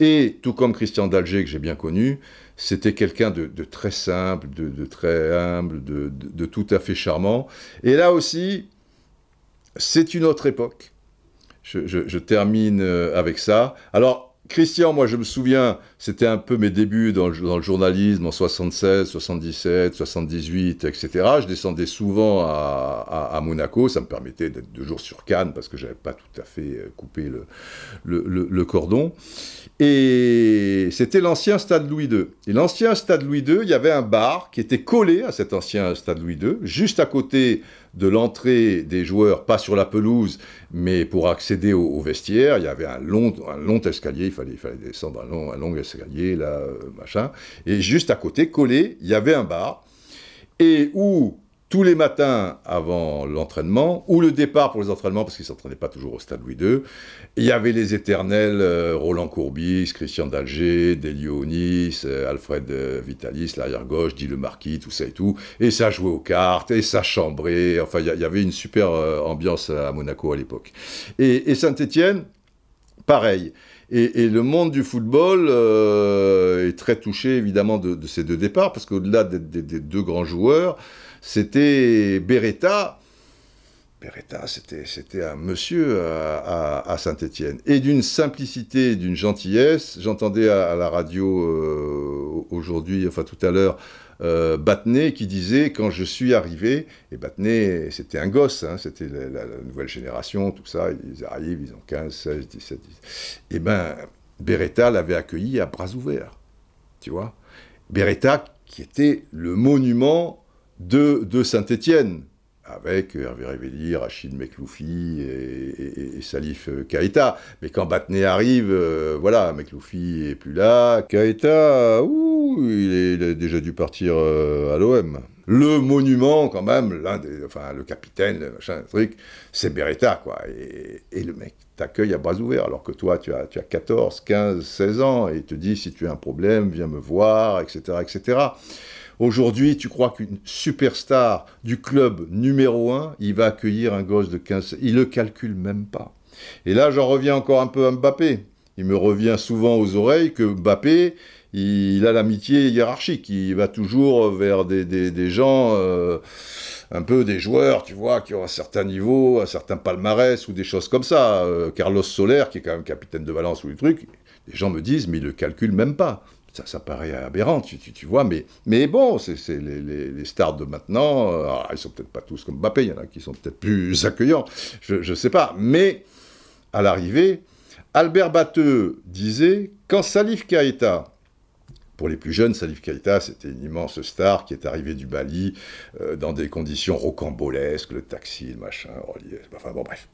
[0.00, 2.18] Et tout comme Christian Dalger, que j'ai bien connu,
[2.56, 7.46] c'était quelqu'un de, très simple, de, très humble, de, tout à fait charmant.
[7.82, 8.66] Et là aussi,
[9.76, 10.92] c'est une autre époque.
[11.62, 13.74] Je, je- je termine euh, avec ça.
[13.92, 18.32] Alors, Christian, moi je me souviens, c'était un peu mes débuts dans le, journalisme en
[18.32, 21.08] 76, 77, 78, etc.
[21.40, 25.76] Je descendais souvent à, Monaco, ça me permettait d'être deux jours sur Cannes parce que
[25.76, 27.46] j'avais pas tout à fait euh, coupé le-
[28.04, 29.12] le cordon.
[29.80, 32.26] Et c'était l'ancien stade Louis II.
[32.46, 35.52] Et l'ancien stade Louis II, il y avait un bar qui était collé à cet
[35.52, 37.62] ancien stade Louis II, juste à côté
[37.94, 40.38] de l'entrée des joueurs, pas sur la pelouse,
[40.72, 44.32] mais pour accéder au, au vestiaire, il y avait un long, un long escalier, il
[44.32, 47.30] fallait, il fallait descendre un long, un long escalier, là, euh, machin.
[47.66, 49.84] Et juste à côté, collé, il y avait un bar,
[50.58, 51.38] et où
[51.72, 55.74] tous les matins avant l'entraînement, ou le départ pour les entraînements, parce qu'ils ne s'entraînaient
[55.74, 56.82] pas toujours au stade Louis II,
[57.36, 63.54] il y avait les éternels euh, Roland Courbis, Christian Dalger, Delionis, euh, Alfred euh, Vitalis,
[63.56, 65.38] l'arrière-gauche, Guy Le Marquis, tout ça et tout.
[65.60, 67.80] Et ça jouait aux cartes, et ça chambrait.
[67.80, 70.74] Enfin, il y, avait une super euh, ambiance à Monaco à l'époque.
[71.18, 72.24] Et, Saint-Étienne,
[73.06, 73.54] pareil.
[73.90, 75.48] Et, le monde du football
[76.68, 80.76] est très touché évidemment de, ces deux départs, parce qu'au-delà des deux grands joueurs,
[81.22, 82.98] c'était Beretta.
[84.00, 87.58] Beretta, c'était, un monsieur à, Saint-Étienne.
[87.66, 89.98] Et d'une simplicité, d'une gentillesse.
[90.00, 93.78] J'entendais à, la radio euh, aujourd'hui, enfin tout à l'heure,
[94.20, 94.58] euh,
[95.14, 99.46] qui disait quand je suis arrivé, et Battenet c'était un gosse, hein, c'était la, la-
[99.46, 103.40] la nouvelle génération, tout ça, ils arrivent, ils ont 15, 16, 17, 18.
[103.52, 103.94] Et ben
[104.40, 106.32] Beretta l'avait accueilli à bras ouverts,
[107.00, 107.34] tu vois.
[107.90, 110.41] Beretta qui était le monument
[110.88, 112.22] de, Saint-Étienne,
[112.64, 117.36] avec Hervé Révelli, Rachid Mekloufi et, Salif euh, Keïta.
[117.60, 121.02] Mais quand Battenet arrive, euh, voilà, Mekloufi est plus là.
[121.02, 125.20] Keïta, ouh, il, est, a déjà dû partir euh, à l'OM.
[125.46, 129.16] Le monument, quand même, l'un des, enfin, le capitaine, machin, truc,
[129.50, 130.38] c'est Beretta, quoi.
[130.48, 133.62] Et, et le mec t'accueille à bras ouverts, alors que toi, tu as, tu as
[133.62, 136.98] 14, 15, 16 ans, et il te dit, si tu as un problème, viens me
[136.98, 138.38] voir, etc., etc.
[139.18, 144.38] Aujourd'hui, tu crois qu'une superstar du club numéro 1, il va accueillir un gosse de
[144.38, 144.78] 15...
[144.82, 146.14] Il le calcule même pas.
[146.66, 148.40] Et là, j'en reviens encore un peu à Mbappé.
[148.78, 151.14] Il me revient souvent aux oreilles que Mbappé,
[151.52, 153.28] il a l'amitié hiérarchique.
[153.28, 156.18] Il va toujours vers des, des- des gens, euh,
[156.90, 160.52] un peu des joueurs, tu vois, qui ont un certain niveau, un certain palmarès ou
[160.52, 161.44] des choses comme ça.
[161.44, 164.06] Euh, Carlos Soler, qui est quand même capitaine de Valence ou des trucs,
[164.48, 166.24] les gens me disent, mais il le calcule même pas.
[166.52, 170.66] Ça, ça paraît aberrant, tu, tu, vois, mais, mais bon, c'est les, les- stars de
[170.66, 173.20] maintenant, euh, alors, ils sont peut-être pas tous comme Mbappé, il y en a qui
[173.22, 174.44] sont peut-être plus accueillants,
[174.82, 176.04] je ne sais pas, mais
[176.74, 177.42] à l'arrivée,
[177.94, 181.11] Albert Batteux disait quand Salif Keïta,
[182.02, 185.54] pour les plus jeunes, Salif Keïta, c'était une immense star qui est arrivée du Mali
[186.00, 188.90] euh, dans des conditions rocambolesques, le taxi, le machin,
[189.54, 190.08] enfin bon, bref.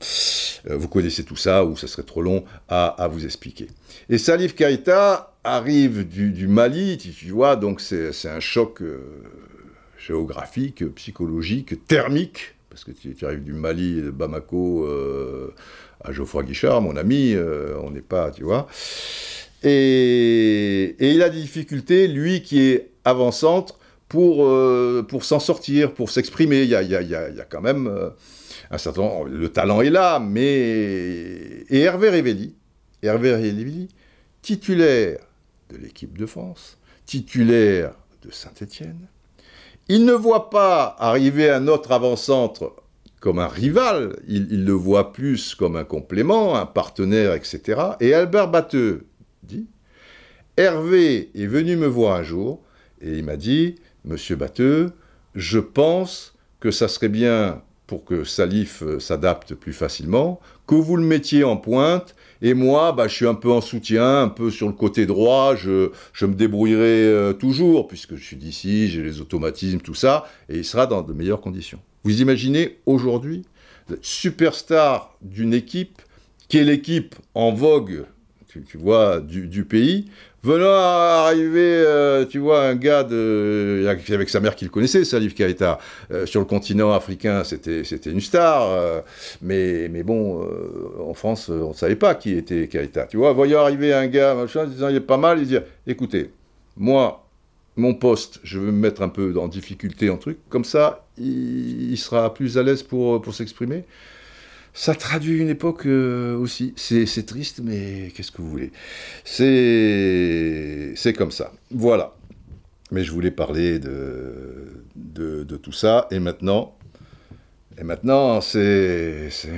[0.69, 3.69] Euh, vous connaissez tout ça, ou ça serait trop long à, vous expliquer.
[4.11, 9.23] Et Salif Keïta arrive du, Mali, tu, vois, donc c'est un choc euh,
[9.99, 14.87] géographique, psychologique, thermique, parce que tu, tu arrives du Mali, de Bamako
[16.05, 17.35] à Geoffroy Guichard, mon ami,
[17.83, 18.69] on n'est pas, tu vois.
[19.63, 26.11] Et, il a des difficultés, lui qui est avant-centre, pour, euh, pour s'en sortir, pour
[26.11, 26.63] s'exprimer.
[26.63, 28.11] Il y a, y a quand même euh,
[28.71, 29.25] un certain...
[29.27, 31.65] Le talent est là, mais...
[31.69, 32.55] Et Hervé Révelli,
[33.03, 33.89] Hervé Révelli,
[34.43, 35.19] titulaire
[35.71, 37.93] de l'équipe de France, titulaire
[38.23, 39.09] de Saint-Étienne,
[39.89, 42.75] il ne voit pas arriver un autre avant-centre
[43.21, 47.81] comme un rival, il, il le voit plus comme un complément, un partenaire, etc.
[48.01, 49.08] Et Albert Batteux
[50.57, 52.63] Hervé est venu me voir un jour
[53.01, 54.93] et il m'a dit Monsieur Batteux,
[55.35, 60.97] je pense que ça serait bien pour que Salif euh, s'adapte plus facilement, que vous
[60.97, 64.51] le mettiez en pointe, et moi, bah, je suis un peu en soutien, un peu
[64.51, 69.03] sur le côté droit, je, je me débrouillerai euh, toujours, puisque je suis d'ici, j'ai
[69.03, 71.81] les automatismes, tout ça, et il sera dans de meilleures conditions.
[72.05, 73.47] Vous imaginez aujourd'hui,
[74.03, 76.03] superstar d'une équipe,
[76.49, 78.05] qui est l'équipe en vogue,
[78.67, 80.07] tu, vois, du, pays,
[80.43, 85.79] venant arriver, euh, tu vois, un gars de, avec sa mère qu'il connaissait, Salif Keïta,
[86.11, 89.01] euh, sur le continent africain, c'était une star, euh,
[89.43, 93.07] mais, mais bon, euh, en France, on ne savait pas qui était Keïta.
[93.07, 96.31] Tu vois, voyant arriver un gars, machin, disant il est pas mal, il dit écoutez,
[96.77, 97.25] moi,
[97.77, 101.93] mon poste, je veux me mettre un peu en difficulté, en truc, comme ça, il,
[101.93, 103.85] il sera plus à l'aise pour, pour s'exprimer.
[104.81, 106.73] Ça traduit une époque euh, aussi.
[106.77, 108.71] C'est triste, mais qu'est-ce que vous voulez?
[109.25, 111.51] C'est c'est comme ça.
[111.73, 112.15] Voilà.
[112.93, 116.07] Mais je voulais parler de, de, de tout ça.
[116.13, 116.77] Et maintenant,
[117.77, 119.51] et maintenant, c'est c'est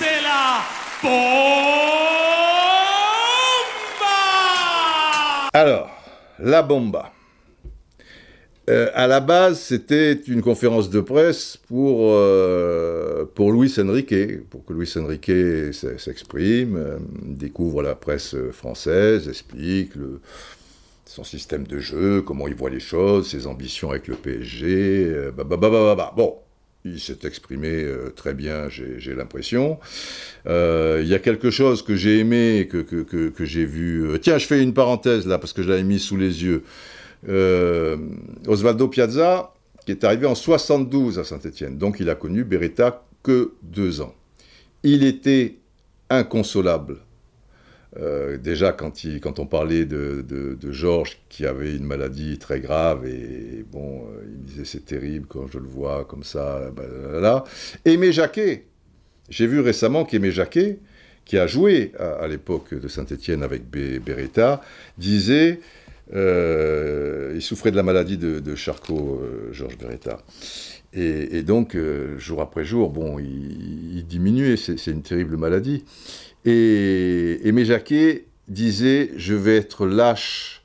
[0.00, 0.62] la
[1.00, 1.14] bomba.
[5.52, 5.90] Alors,
[6.40, 7.12] la bomba.
[8.70, 14.14] Euh, à la base, c'était une conférence de presse pour, euh, pour Luis Enrique,
[14.48, 15.30] pour que Luis Enrique
[15.98, 19.92] s'exprime, euh, découvre la presse française, explique
[21.06, 24.66] son système de jeu, comment il voit les choses, ses ambitions avec le PSG.
[25.08, 26.12] euh, bah, bah, bah, bah.
[26.16, 26.36] Bon,
[26.84, 29.78] il s'est exprimé euh, très bien, j'ai l'impression.
[30.46, 34.06] Euh, Il y a quelque chose que j'ai aimé, que, que, que, que j'ai vu.
[34.06, 36.62] euh, Tiens, je fais une parenthèse là, parce que je l'avais mis sous les yeux.
[37.28, 37.96] Euh,
[38.46, 39.52] Osvaldo Piazza,
[39.84, 44.14] qui est arrivé en 72 à Saint-Étienne, donc il a connu Beretta que deux ans.
[44.82, 45.56] Il était
[46.10, 46.98] inconsolable.
[47.96, 48.92] Euh, déjà, quand,
[49.38, 54.64] on parlait de, Georges, qui avait une maladie très grave, et bon, euh, il disait
[54.64, 57.44] c'est terrible quand je le vois comme ça, bah.
[57.84, 58.66] Aimé Jacquet,
[59.28, 60.78] j'ai vu récemment qu'Aimé Jacquet,
[61.24, 64.60] qui a joué à, l'époque de Saint-Étienne avec Beretta,
[64.98, 65.60] disait,
[66.12, 70.18] il souffrait de la maladie de, Charcot, euh, Georges Beretta.
[70.96, 75.84] Et, donc, euh, jour après jour, bon, il, diminuait, c'est une terrible maladie.
[76.44, 80.62] Et Aimé Jacquet disait, je vais être lâche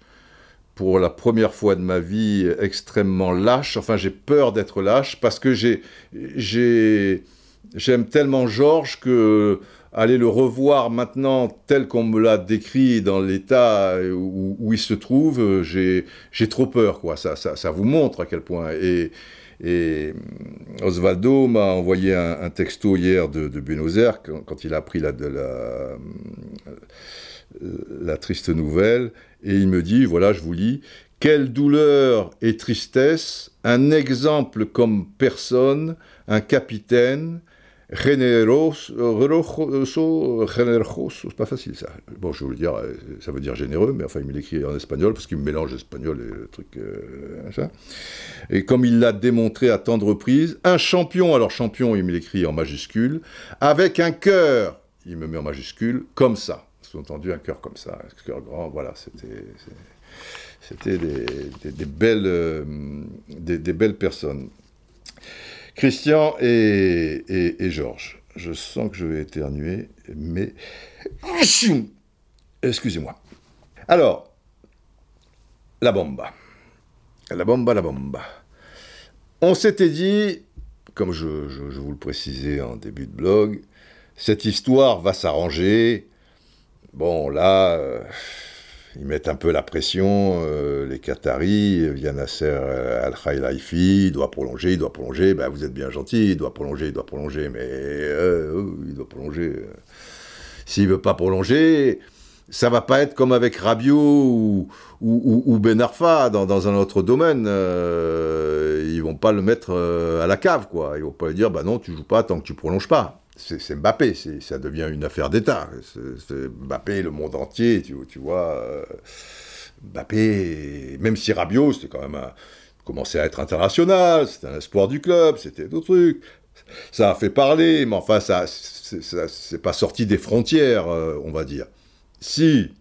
[0.76, 3.76] pour la première fois de ma vie, extrêmement lâche.
[3.76, 5.82] Enfin, j'ai peur d'être lâche parce que j'ai,
[6.36, 7.24] j'ai,
[7.74, 9.60] j'aime tellement Georges que
[9.92, 14.94] aller le revoir maintenant tel qu'on me l'a décrit dans l'état où, où il se
[14.94, 17.18] trouve, euh, j'ai, trop peur, quoi.
[17.18, 18.72] Ça, ça, ça vous montre à quel point.
[18.74, 19.12] Et,
[19.64, 24.78] et hum, Osvaldo m'a envoyé un, texto hier de, de Buenos Aires quand, il a
[24.78, 26.14] appris la, de la, hum,
[28.02, 29.12] la triste nouvelle.
[29.44, 30.82] Et il me dit, voilà, je vous lis,
[31.20, 35.96] quelle douleur et tristesse, un exemple comme personne,
[36.28, 37.42] un capitaine,
[37.92, 39.18] generoso,
[40.48, 41.90] generoso, c'est pas facile ça.
[42.20, 44.32] Bon, je vais vous le dire, euh, ça veut dire généreux, mais enfin, il me
[44.32, 47.72] l'écrit en espagnol parce qu'il mélange espagnol et le truc, euh, ça.
[48.50, 52.12] Et comme il l'a démontré à tant de reprises, un champion, alors champion, il me
[52.12, 53.22] l'écrit en majuscule,
[53.60, 56.66] avec un cœur, il me met en majuscule, comme ça.
[56.82, 59.46] Sous-entendu, un cœur comme ça, un cœur grand, voilà, c'était.
[60.62, 62.64] C'était des, belles, euh,
[63.28, 64.50] des, belles personnes.
[65.80, 68.22] Christian et, et, Georges.
[68.36, 70.54] Je sens que je vais éternuer, mais...
[72.62, 73.18] Excusez-moi.
[73.88, 74.30] Alors,
[75.82, 76.34] la bomba.
[77.32, 78.22] La bomba, la bomba.
[79.40, 80.42] On s'était dit,
[80.96, 83.62] comme je, vous le précisais en début de blog,
[84.18, 86.10] cette histoire va s'arranger,
[86.92, 88.04] Bon, là, euh,
[88.96, 94.74] ils mettent un peu la pression, euh, les Qataris, via euh, Al-Khailaifi, il doit prolonger,
[94.74, 97.60] il doit prolonger, ben, vous êtes bien gentil, il doit prolonger, il doit prolonger, mais
[97.62, 99.54] euh, oh, il doit prolonger.
[100.66, 102.00] S'il veut pas prolonger,
[102.50, 104.68] ça va pas être comme avec Rabiot
[105.02, 107.46] ou, Ben Arfa dans, un autre domaine.
[107.48, 109.72] Euh, ils vont pas le mettre
[110.22, 110.94] à la cave, quoi.
[110.98, 113.22] Ils vont pas lui dire, bah non, tu joues pas tant que tu prolonges pas.
[113.40, 115.70] C'est Mbappé, ça devient une affaire d'État.
[116.30, 118.56] Mbappé, le monde entier, tu, tu vois.
[118.58, 118.84] euh,
[119.82, 122.34] Mbappé, même si Rabiot, c'était quand même un,
[122.86, 126.22] commençait à être international, c'était un espoir du club, c'était d'autres trucs.
[126.92, 131.46] Ça a fait parler, mais enfin, ça- c'est pas sorti des frontières, euh, on va
[131.46, 131.66] dire.
[132.20, 132.72] Si,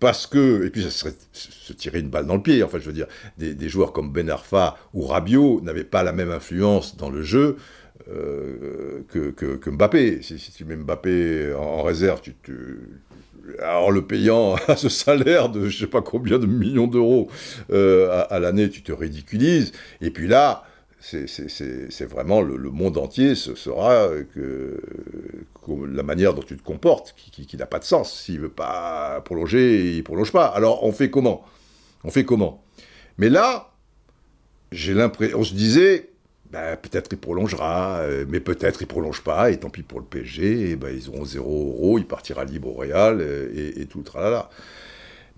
[0.00, 2.86] parce que, et puis ça serait se tirer une balle dans le pied, enfin, je
[2.86, 3.06] veux dire,
[3.38, 7.22] des, des joueurs comme Ben Arfa ou Rabiot n'avaient pas la même influence dans le
[7.22, 7.56] jeu
[8.10, 10.22] euh, que, que- que Mbappé.
[10.22, 12.34] Si, si tu mets Mbappé en, réserve, tu,
[13.90, 17.28] le payant à ce salaire de je sais pas combien de millions d'euros
[17.70, 19.72] euh, à, l'année, tu te ridiculises.
[20.00, 20.64] Et puis là,
[21.00, 21.26] c'est-
[22.06, 24.80] vraiment le, monde entier, ce sera que,
[25.66, 28.20] que la manière dont tu te comportes qui, qui- qui n'a pas de sens.
[28.22, 30.46] S'il veut pas prolonger, il prolonge pas.
[30.46, 31.44] Alors on fait comment?
[32.04, 32.62] On fait comment?
[33.18, 33.72] Mais là,
[34.72, 36.11] j'ai l'impression, on se disait,
[36.52, 40.04] ben, peut-être il prolongera, euh, mais peut-être il prolonge pas, et tant pis pour le
[40.04, 43.98] PSG, ben, ils auront 0 euros, il partira libre au Real, euh, et, et tout
[43.98, 44.50] le tralala.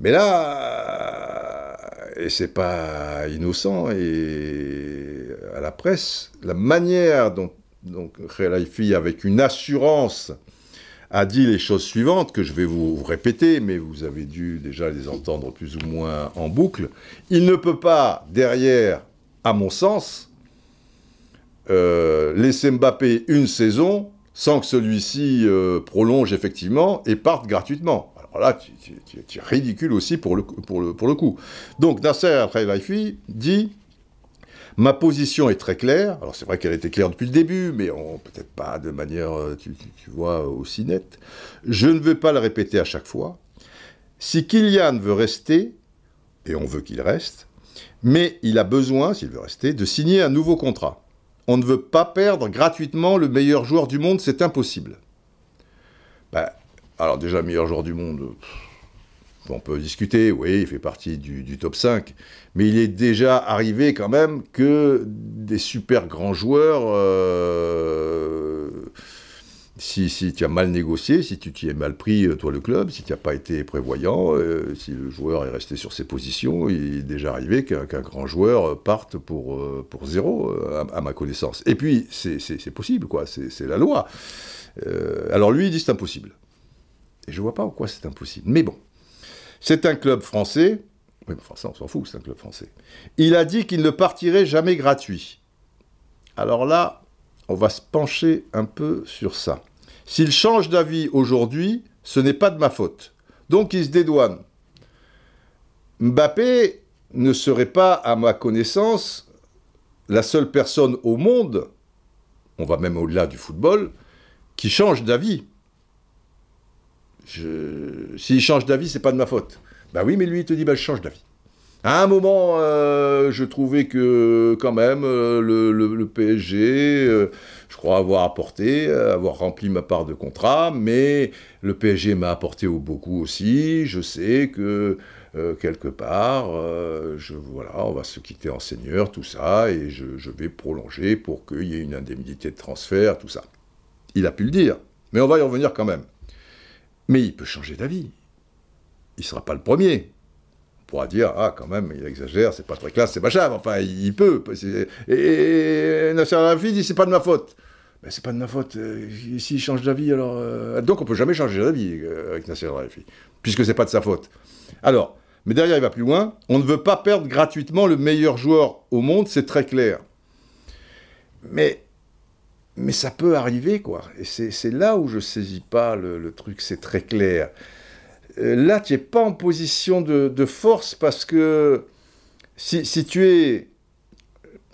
[0.00, 1.76] Mais là,
[2.16, 7.52] et c'est pas innocent, et à la presse, la manière dont,
[7.84, 10.32] dont Khelaifi, avec une assurance,
[11.10, 14.90] a dit les choses suivantes, que je vais vous répéter, mais vous avez dû déjà
[14.90, 16.88] les entendre plus ou moins en boucle.
[17.30, 19.02] Il ne peut pas, derrière,
[19.44, 20.33] à mon sens,
[21.70, 28.12] euh, laisser Mbappé une saison sans que celui-ci euh, prolonge effectivement et parte gratuitement.
[28.34, 31.38] Alors là, tu, es ridicule aussi pour le, coup- pour le, pour le coup.
[31.78, 33.70] Donc Nasser Al-Khelaifi dit
[34.76, 36.18] Ma position est très claire.
[36.20, 39.56] Alors c'est vrai qu'elle était claire depuis le début, mais peut-être pas de manière, euh,
[39.56, 39.72] tu,
[40.08, 41.18] vois, aussi nette.
[41.64, 43.38] Je ne veux pas le répéter à chaque fois.
[44.18, 45.74] Si Kylian veut rester,
[46.46, 47.46] et on veut qu'il reste,
[48.02, 51.03] mais il a besoin, s'il veut rester, de signer un nouveau contrat.
[51.46, 54.96] On ne veut pas perdre gratuitement le meilleur joueur du monde, c'est impossible.
[56.32, 56.48] Ben,
[56.98, 58.34] alors déjà, meilleur joueur du monde,
[59.50, 62.14] on peut discuter, oui, il fait partie du, du top 5,
[62.54, 68.70] mais il est déjà arrivé quand même que des super grands joueurs, euh,
[69.84, 72.90] si, tu as mal négocié, si tu t'y es mal pris, euh, toi le club,
[72.90, 76.68] si tu n'as pas été prévoyant, euh, si le joueur est resté sur ses positions,
[76.70, 79.60] il est déjà arrivé qu'un grand joueur euh, parte pour,
[80.04, 80.52] zéro,
[80.92, 81.62] à, ma connaissance.
[81.66, 84.08] Et puis, c'est possible, quoi, c'est la loi.
[85.30, 86.32] Alors lui, il dit c'est impossible.
[87.28, 88.50] Et je vois pas en quoi c'est impossible.
[88.50, 88.76] Mais bon,
[89.60, 90.82] c'est un club français.
[91.28, 92.68] Oui, mais on s'en fout, c'est un club français.
[93.16, 95.40] Il a dit qu'il ne partirait jamais gratuit.
[96.36, 97.02] Alors là,
[97.48, 99.62] on va se pencher un peu sur ça.
[100.04, 103.14] S'il change d'avis aujourd'hui, ce n'est pas de ma faute.
[103.48, 104.38] Donc il se dédouane.
[106.00, 106.82] Mbappé
[107.14, 109.30] ne serait pas, à ma connaissance,
[110.08, 111.68] la seule personne au monde,
[112.58, 113.90] on va même au-delà du football,
[114.56, 115.44] qui change d'avis.
[117.26, 119.60] S'il change d'avis, c'est pas de ma faute.
[119.92, 121.24] Bah oui, mais lui, il te dit, bah, je change d'avis.
[121.86, 127.30] À un moment, euh, je trouvais que quand même euh, le, PSG, euh,
[127.68, 132.66] je crois avoir apporté, avoir rempli ma part de contrat, mais le PSG m'a apporté
[132.66, 133.86] au- beaucoup aussi.
[133.86, 134.96] Je sais que
[135.60, 136.46] quelque part,
[137.52, 141.44] voilà, on va se quitter en seigneur, tout ça, et je, je vais prolonger pour
[141.44, 143.42] qu'il y ait une indemnité de transfert, tout ça.
[144.14, 144.76] Il a pu le dire,
[145.12, 146.02] mais on va y revenir quand même.
[147.08, 148.10] Mais il peut changer d'avis.
[149.18, 150.10] Il ne sera pas le premier.
[150.94, 154.14] Pourra dire, ah, quand même, il exagère, c'est pas très classe, c'est machin, enfin, il,
[154.14, 154.44] peut.
[155.08, 157.56] Et, et Nasser Al-Khelaifi dit, c'est pas de ma faute.
[158.04, 158.76] Mais c'est pas de ma faute.
[158.76, 159.08] euh,
[159.40, 160.36] S'il change d'avis, alors.
[160.38, 163.04] euh, Donc on peut jamais changer d'avis euh, avec Nasser Al-Khelaifi,
[163.42, 164.30] puisque c'est pas de sa faute.
[164.84, 166.36] Alors, mais derrière, il va plus loin.
[166.48, 169.98] On ne veut pas perdre gratuitement le meilleur joueur au monde, c'est très clair.
[171.50, 171.82] Mais
[172.76, 174.02] mais ça peut arriver, quoi.
[174.16, 177.50] Et c'est là où je saisis pas le truc, c'est très clair.
[178.38, 181.84] Euh, là, tu n'es pas en position de, force parce que
[182.56, 183.68] si, tu es.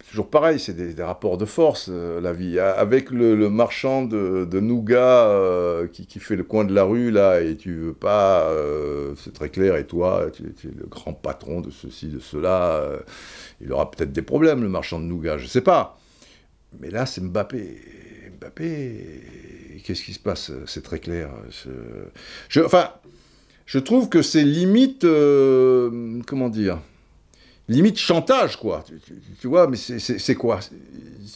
[0.09, 2.59] Toujours pareil, c'est des, rapports de force, euh, la vie.
[2.59, 7.57] Avec le, marchand de, nougat euh, qui, fait le coin de la rue, là, et
[7.57, 8.53] tu veux pas.
[9.17, 12.83] c'est très clair, et toi, tu, es le grand patron de ceci, de cela.
[13.61, 15.99] il aura peut-être des problèmes, le marchand de nougat, je sais pas.
[16.81, 17.81] Mais là, c'est Mbappé.
[18.41, 20.51] Mbappé, qu'est-ce qui se passe?
[20.67, 21.31] C'est très clair.
[22.65, 22.91] Enfin,
[23.71, 26.81] je trouve que c'est limite, euh, comment dire,
[27.69, 28.85] limite chantage, quoi.
[29.41, 30.59] Tu, vois, mais c'est- quoi?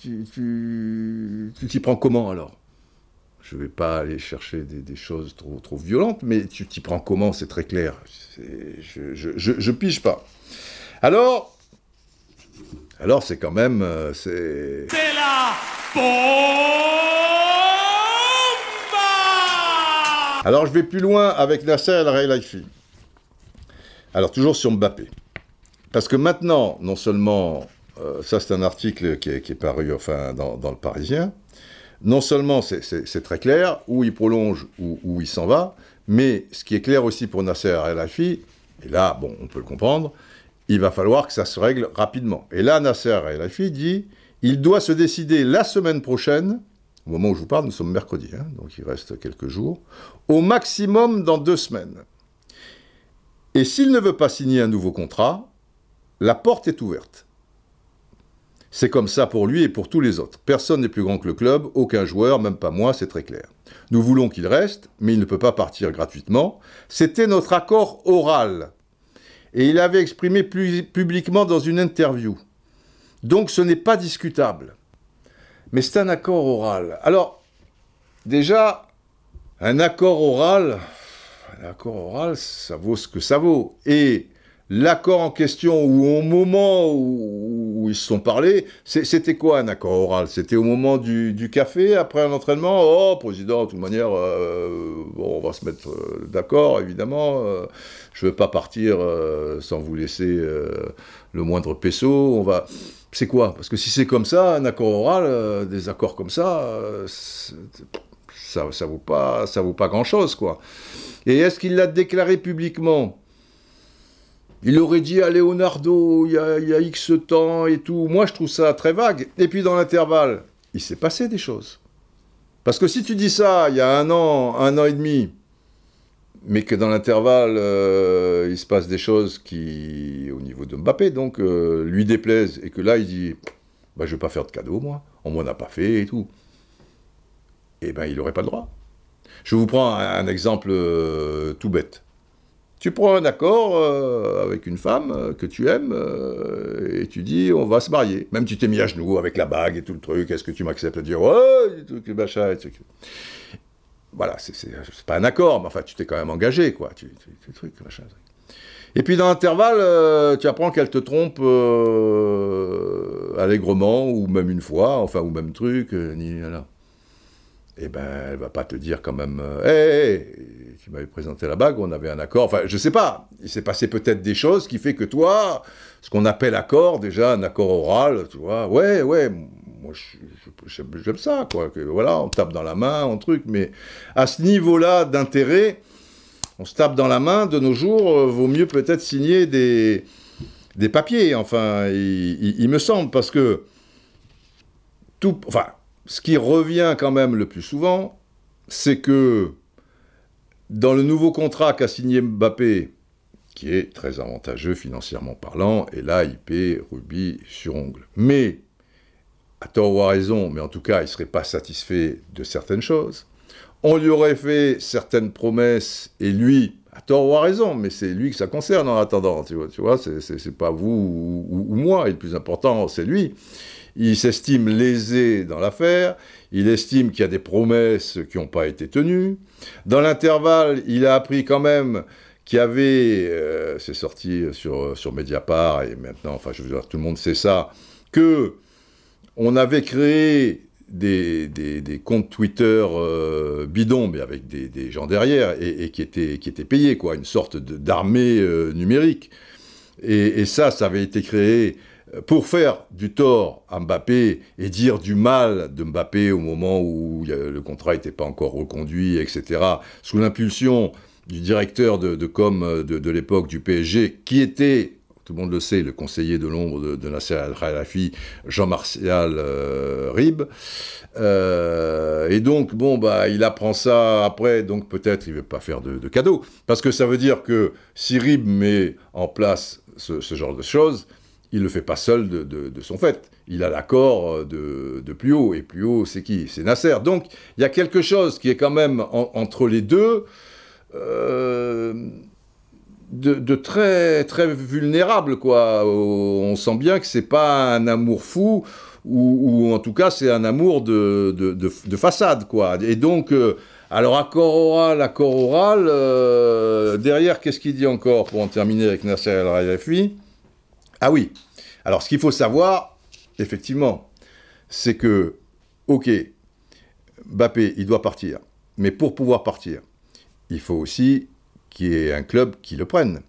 [0.03, 0.25] Tu
[1.69, 2.59] t'y prends comment alors?
[3.41, 7.33] Je vais pas aller chercher des, choses trop, trop violentes, mais tu t'y prends comment?
[7.33, 7.95] C'est très clair.
[8.37, 10.27] Je, pige pas.
[11.03, 11.57] Alors,
[12.99, 14.13] alors c'est quand même, euh.
[14.13, 15.53] C'est la
[20.47, 22.67] Alors je vais plus loin avec Nasser El Khelaifi.
[24.13, 25.09] Alors toujours sur Mbappé.
[25.91, 27.67] Parce que maintenant, non seulement,
[27.99, 31.33] euh, ça c'est un article qui est, paru enfin, dans, le Parisien,
[32.03, 35.77] non seulement c'est- très clair, où il prolonge ou où, il s'en va,
[36.09, 38.43] mais ce qui est clair aussi pour Nasser El Khelaifi,
[38.85, 40.13] et là, bon, on peut le comprendre,
[40.69, 42.47] il va falloir que ça se règle rapidement.
[42.53, 44.05] Et là, Nasser El Khelaifi dit,
[44.43, 46.61] il doit se décider la semaine prochaine,
[47.07, 49.81] au moment où je vous parle, nous sommes mercredi, hein, donc il reste quelques jours,
[50.29, 51.99] au maximum dans deux semaines.
[53.55, 55.49] Et s'il ne veut pas signer un nouveau contrat,
[56.21, 57.27] la porte est ouverte.
[58.71, 60.41] C'est comme ça pour lui et pour tous les autres.
[60.41, 63.47] Personne n'est plus grand que le club, aucun joueur, même pas moi, c'est très clair.
[63.93, 66.59] Nous voulons qu'il reste, mais il ne peut pas partir gratuitement.
[66.89, 68.73] C'était notre accord oral.
[69.53, 72.37] Et il avait exprimé publiquement dans une interview.
[73.23, 74.75] Donc ce n'est pas discutable.
[75.75, 77.01] Mais c'est un accord oral.
[77.03, 77.43] Alors,
[78.27, 78.87] déjà,
[79.61, 80.79] un accord oral,
[81.61, 83.75] un accord oral, ça vaut ce que ça vaut.
[83.85, 84.29] Et
[84.71, 89.67] l'accord en question, ou au moment où, ils se sont parlé, c'est- c'était quoi un
[89.67, 90.29] accord oral?
[90.29, 92.81] C'était au moment du, café, après un entraînement?
[92.85, 94.69] Oh, président, de toute manière, euh,
[95.13, 97.43] bon, on va se mettre euh, d'accord, évidemment.
[97.45, 97.67] euh,
[98.13, 98.99] je ne veux pas partir
[99.61, 102.37] sans vous laisser le moindre peso.
[102.39, 102.65] On va...
[103.15, 103.55] C'est quoi?
[103.55, 107.07] Parce que si c'est comme ça, un accord oral, euh, des accords comme ça, euh,
[107.07, 109.45] ça, ça vaut pas,
[109.77, 110.59] pas grand chose, quoi.
[111.25, 113.19] Et est-ce qu'il l'a déclaré publiquement?
[114.65, 116.39] Il aurait dit à Leonardo, il y
[116.75, 118.09] a X temps et tout.
[118.09, 119.29] Moi, je trouve ça très vague.
[119.39, 120.43] Et puis, dans l'intervalle,
[120.73, 121.81] il s'est passé des choses.
[122.65, 125.31] Parce que si tu dis ça il y a un an, un an et demi,
[126.47, 131.11] mais que dans l'intervalle, euh, il se passe des choses qui, au niveau de Mbappé,
[131.11, 133.37] donc, euh, lui déplaisent, et que là, il dit,
[133.97, 135.03] bah, je vais pas faire de cadeau, moi.
[135.25, 136.27] On m'en a pas fait et tout
[137.87, 138.71] eh ben, il n'aurait pas le droit.
[139.45, 142.03] Je vous prends un, exemple euh, tout bête.
[142.81, 143.77] Tu prends un accord
[144.43, 145.95] avec une femme que tu aimes
[146.93, 148.29] et tu dis on va se marier.
[148.33, 150.31] Même tu t'es mis à genoux avec la bague et tout le truc.
[150.31, 152.69] Est-ce que tu m'acceptes de dire ouais, et tout, machin, et tout.
[154.17, 156.91] Voilà, c'est pas un accord, mais enfin tu t'es quand même engagé quoi.
[156.95, 157.13] Tu,
[157.45, 158.05] tu, truc, machin.
[158.97, 164.61] Et puis dans l'intervalle, euh, tu apprends qu'elle te trompe euh, allègrement ou même une
[164.61, 166.65] fois, enfin ou même truc, euh, ni là
[167.77, 170.27] eh ben, elle va pas te dire quand même, hé, hé,
[170.81, 172.45] tu m'avais présenté la bague, on avait un accord.
[172.45, 173.29] Enfin, je sais pas.
[173.43, 175.65] Il s'est passé peut-être des choses qui fait que toi,
[176.01, 179.29] ce qu'on appelle accord, déjà un accord oral, tu vois, ouais, ouais,
[179.85, 179.93] moi
[180.67, 181.71] j'aime ça, quoi.
[181.75, 183.43] Voilà, on tape dans la main, on truc.
[183.47, 183.71] Mais
[184.17, 185.81] à ce niveau-là d'intérêt,
[186.59, 187.47] on se tape dans la main.
[187.47, 190.05] De nos jours, euh, vaut mieux peut-être signer des
[190.77, 191.35] des papiers.
[191.35, 193.63] Enfin, il me semble parce que
[195.21, 195.67] tout, enfin
[196.07, 198.19] ce qui revient quand même le plus souvent,
[198.69, 199.53] c'est que
[200.71, 202.93] dans le nouveau contrat qu'a signé Mbappé,
[203.55, 208.07] qui est très avantageux financièrement parlant, et là il paie rubis sur ongle.
[208.17, 208.61] Mais,
[209.65, 212.45] à tort ou à raison, mais en tout cas il ne serait pas satisfait de
[212.45, 213.25] certaines choses.
[213.83, 218.09] On lui aurait fait certaines promesses, et lui, à tort ou à raison, mais c'est
[218.09, 221.67] lui que ça concerne en attendant, tu vois, tu vois c'est- pas vous ou, ou-
[221.71, 223.35] ou moi, et le plus important, c'est lui.
[223.97, 226.17] Il s'estime lésé dans l'affaire,
[226.53, 229.37] il estime qu'il y a des promesses qui n'ont pas été tenues.
[229.87, 232.03] Dans l'intervalle, il a appris quand même
[232.45, 236.87] qu'il y avait, euh, c'est sorti sur, sur Mediapart, et maintenant, enfin je veux dire,
[236.89, 237.71] tout le monde sait ça,
[238.13, 238.55] que
[239.37, 246.03] on avait créé des, comptes Twitter euh, bidons, mais avec des, gens derrière, et, qui,
[246.03, 249.31] étaient, payés, quoi, une sorte d'armée euh, numérique.
[250.03, 251.77] Et, ça, ça avait été créé
[252.15, 256.81] euh, pour faire du tort à Mbappé et dire du mal de Mbappé au moment
[256.81, 259.61] où le contrat n'était pas encore reconduit, etc.,
[260.03, 260.93] sous l'impulsion
[261.27, 264.93] du directeur de, com de, de l'époque du PSG, qui était,
[265.25, 268.13] tout le monde le sait, le conseiller de l'ombre de, Nasser Al-Khelaifi,
[268.47, 270.43] Jean-Martial euh, Rib.
[271.17, 275.61] Euh, et donc, bon, bah, il apprend ça après, donc peut-être il ne veut pas
[275.61, 276.43] faire de, de cadeau.
[276.67, 281.07] Parce que ça veut dire que si Rib met en place ce, genre de choses,
[281.53, 283.31] il ne le fait pas seul de, son fait.
[283.47, 285.55] Il a l'accord de, de plus haut.
[285.55, 286.49] Et plus haut, c'est qui?
[286.49, 286.97] C'est Nasser.
[287.03, 290.25] Donc, il y a quelque chose qui est quand même en- entre les deux
[290.95, 291.95] euh,
[293.11, 295.85] de, très, très vulnérable, quoi.
[295.87, 298.65] On sent bien que c'est pas un amour fou,
[299.05, 302.79] ou, en tout cas, c'est un amour de, de, de- de façade, quoi.
[302.83, 303.57] Et donc, euh,
[303.91, 309.05] alors, accord oral, accord oral, euh, derrière, qu'est-ce qu'il dit encore pour en terminer avec
[309.05, 310.15] Nasser El Raifi?
[311.01, 311.33] Ah oui.
[311.85, 312.97] Alors, ce qu'il faut savoir,
[313.39, 314.09] effectivement,
[314.69, 315.35] c'est que,
[315.87, 316.11] ok,
[317.27, 318.39] Mbappé, il doit partir.
[318.79, 319.81] Mais pour pouvoir partir,
[320.51, 321.29] il faut aussi
[321.75, 323.21] qu'il y ait un club qui le prenne.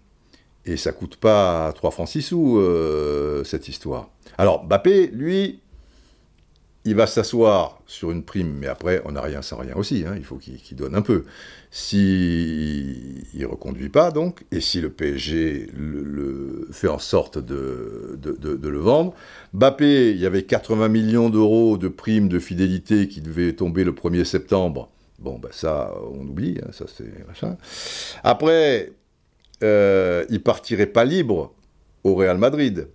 [0.64, 4.08] Et ça coûte pas 3 francs 6 sous, euh, cette histoire.
[4.38, 5.60] Alors, Mbappé, lui,
[6.84, 10.04] il va s'asseoir sur une prime, mais après, on n'a rien sans rien aussi.
[10.06, 11.24] hein, il faut qu'il donne un peu.
[11.70, 18.32] Si il reconduit pas, donc, et si le PSG le, fait en sorte de, de-
[18.56, 19.14] de- le vendre,
[19.52, 23.92] Mbappé, il y avait 80 millions d'euros de primes de fidélité qui devaient tomber le
[23.92, 24.90] 1er septembre.
[25.18, 27.56] Bon, ben ça, on oublie, hein, ça c'est machin.
[28.22, 28.92] Après,
[29.62, 31.54] euh, il partirait pas libre
[32.04, 32.88] au Real Madrid.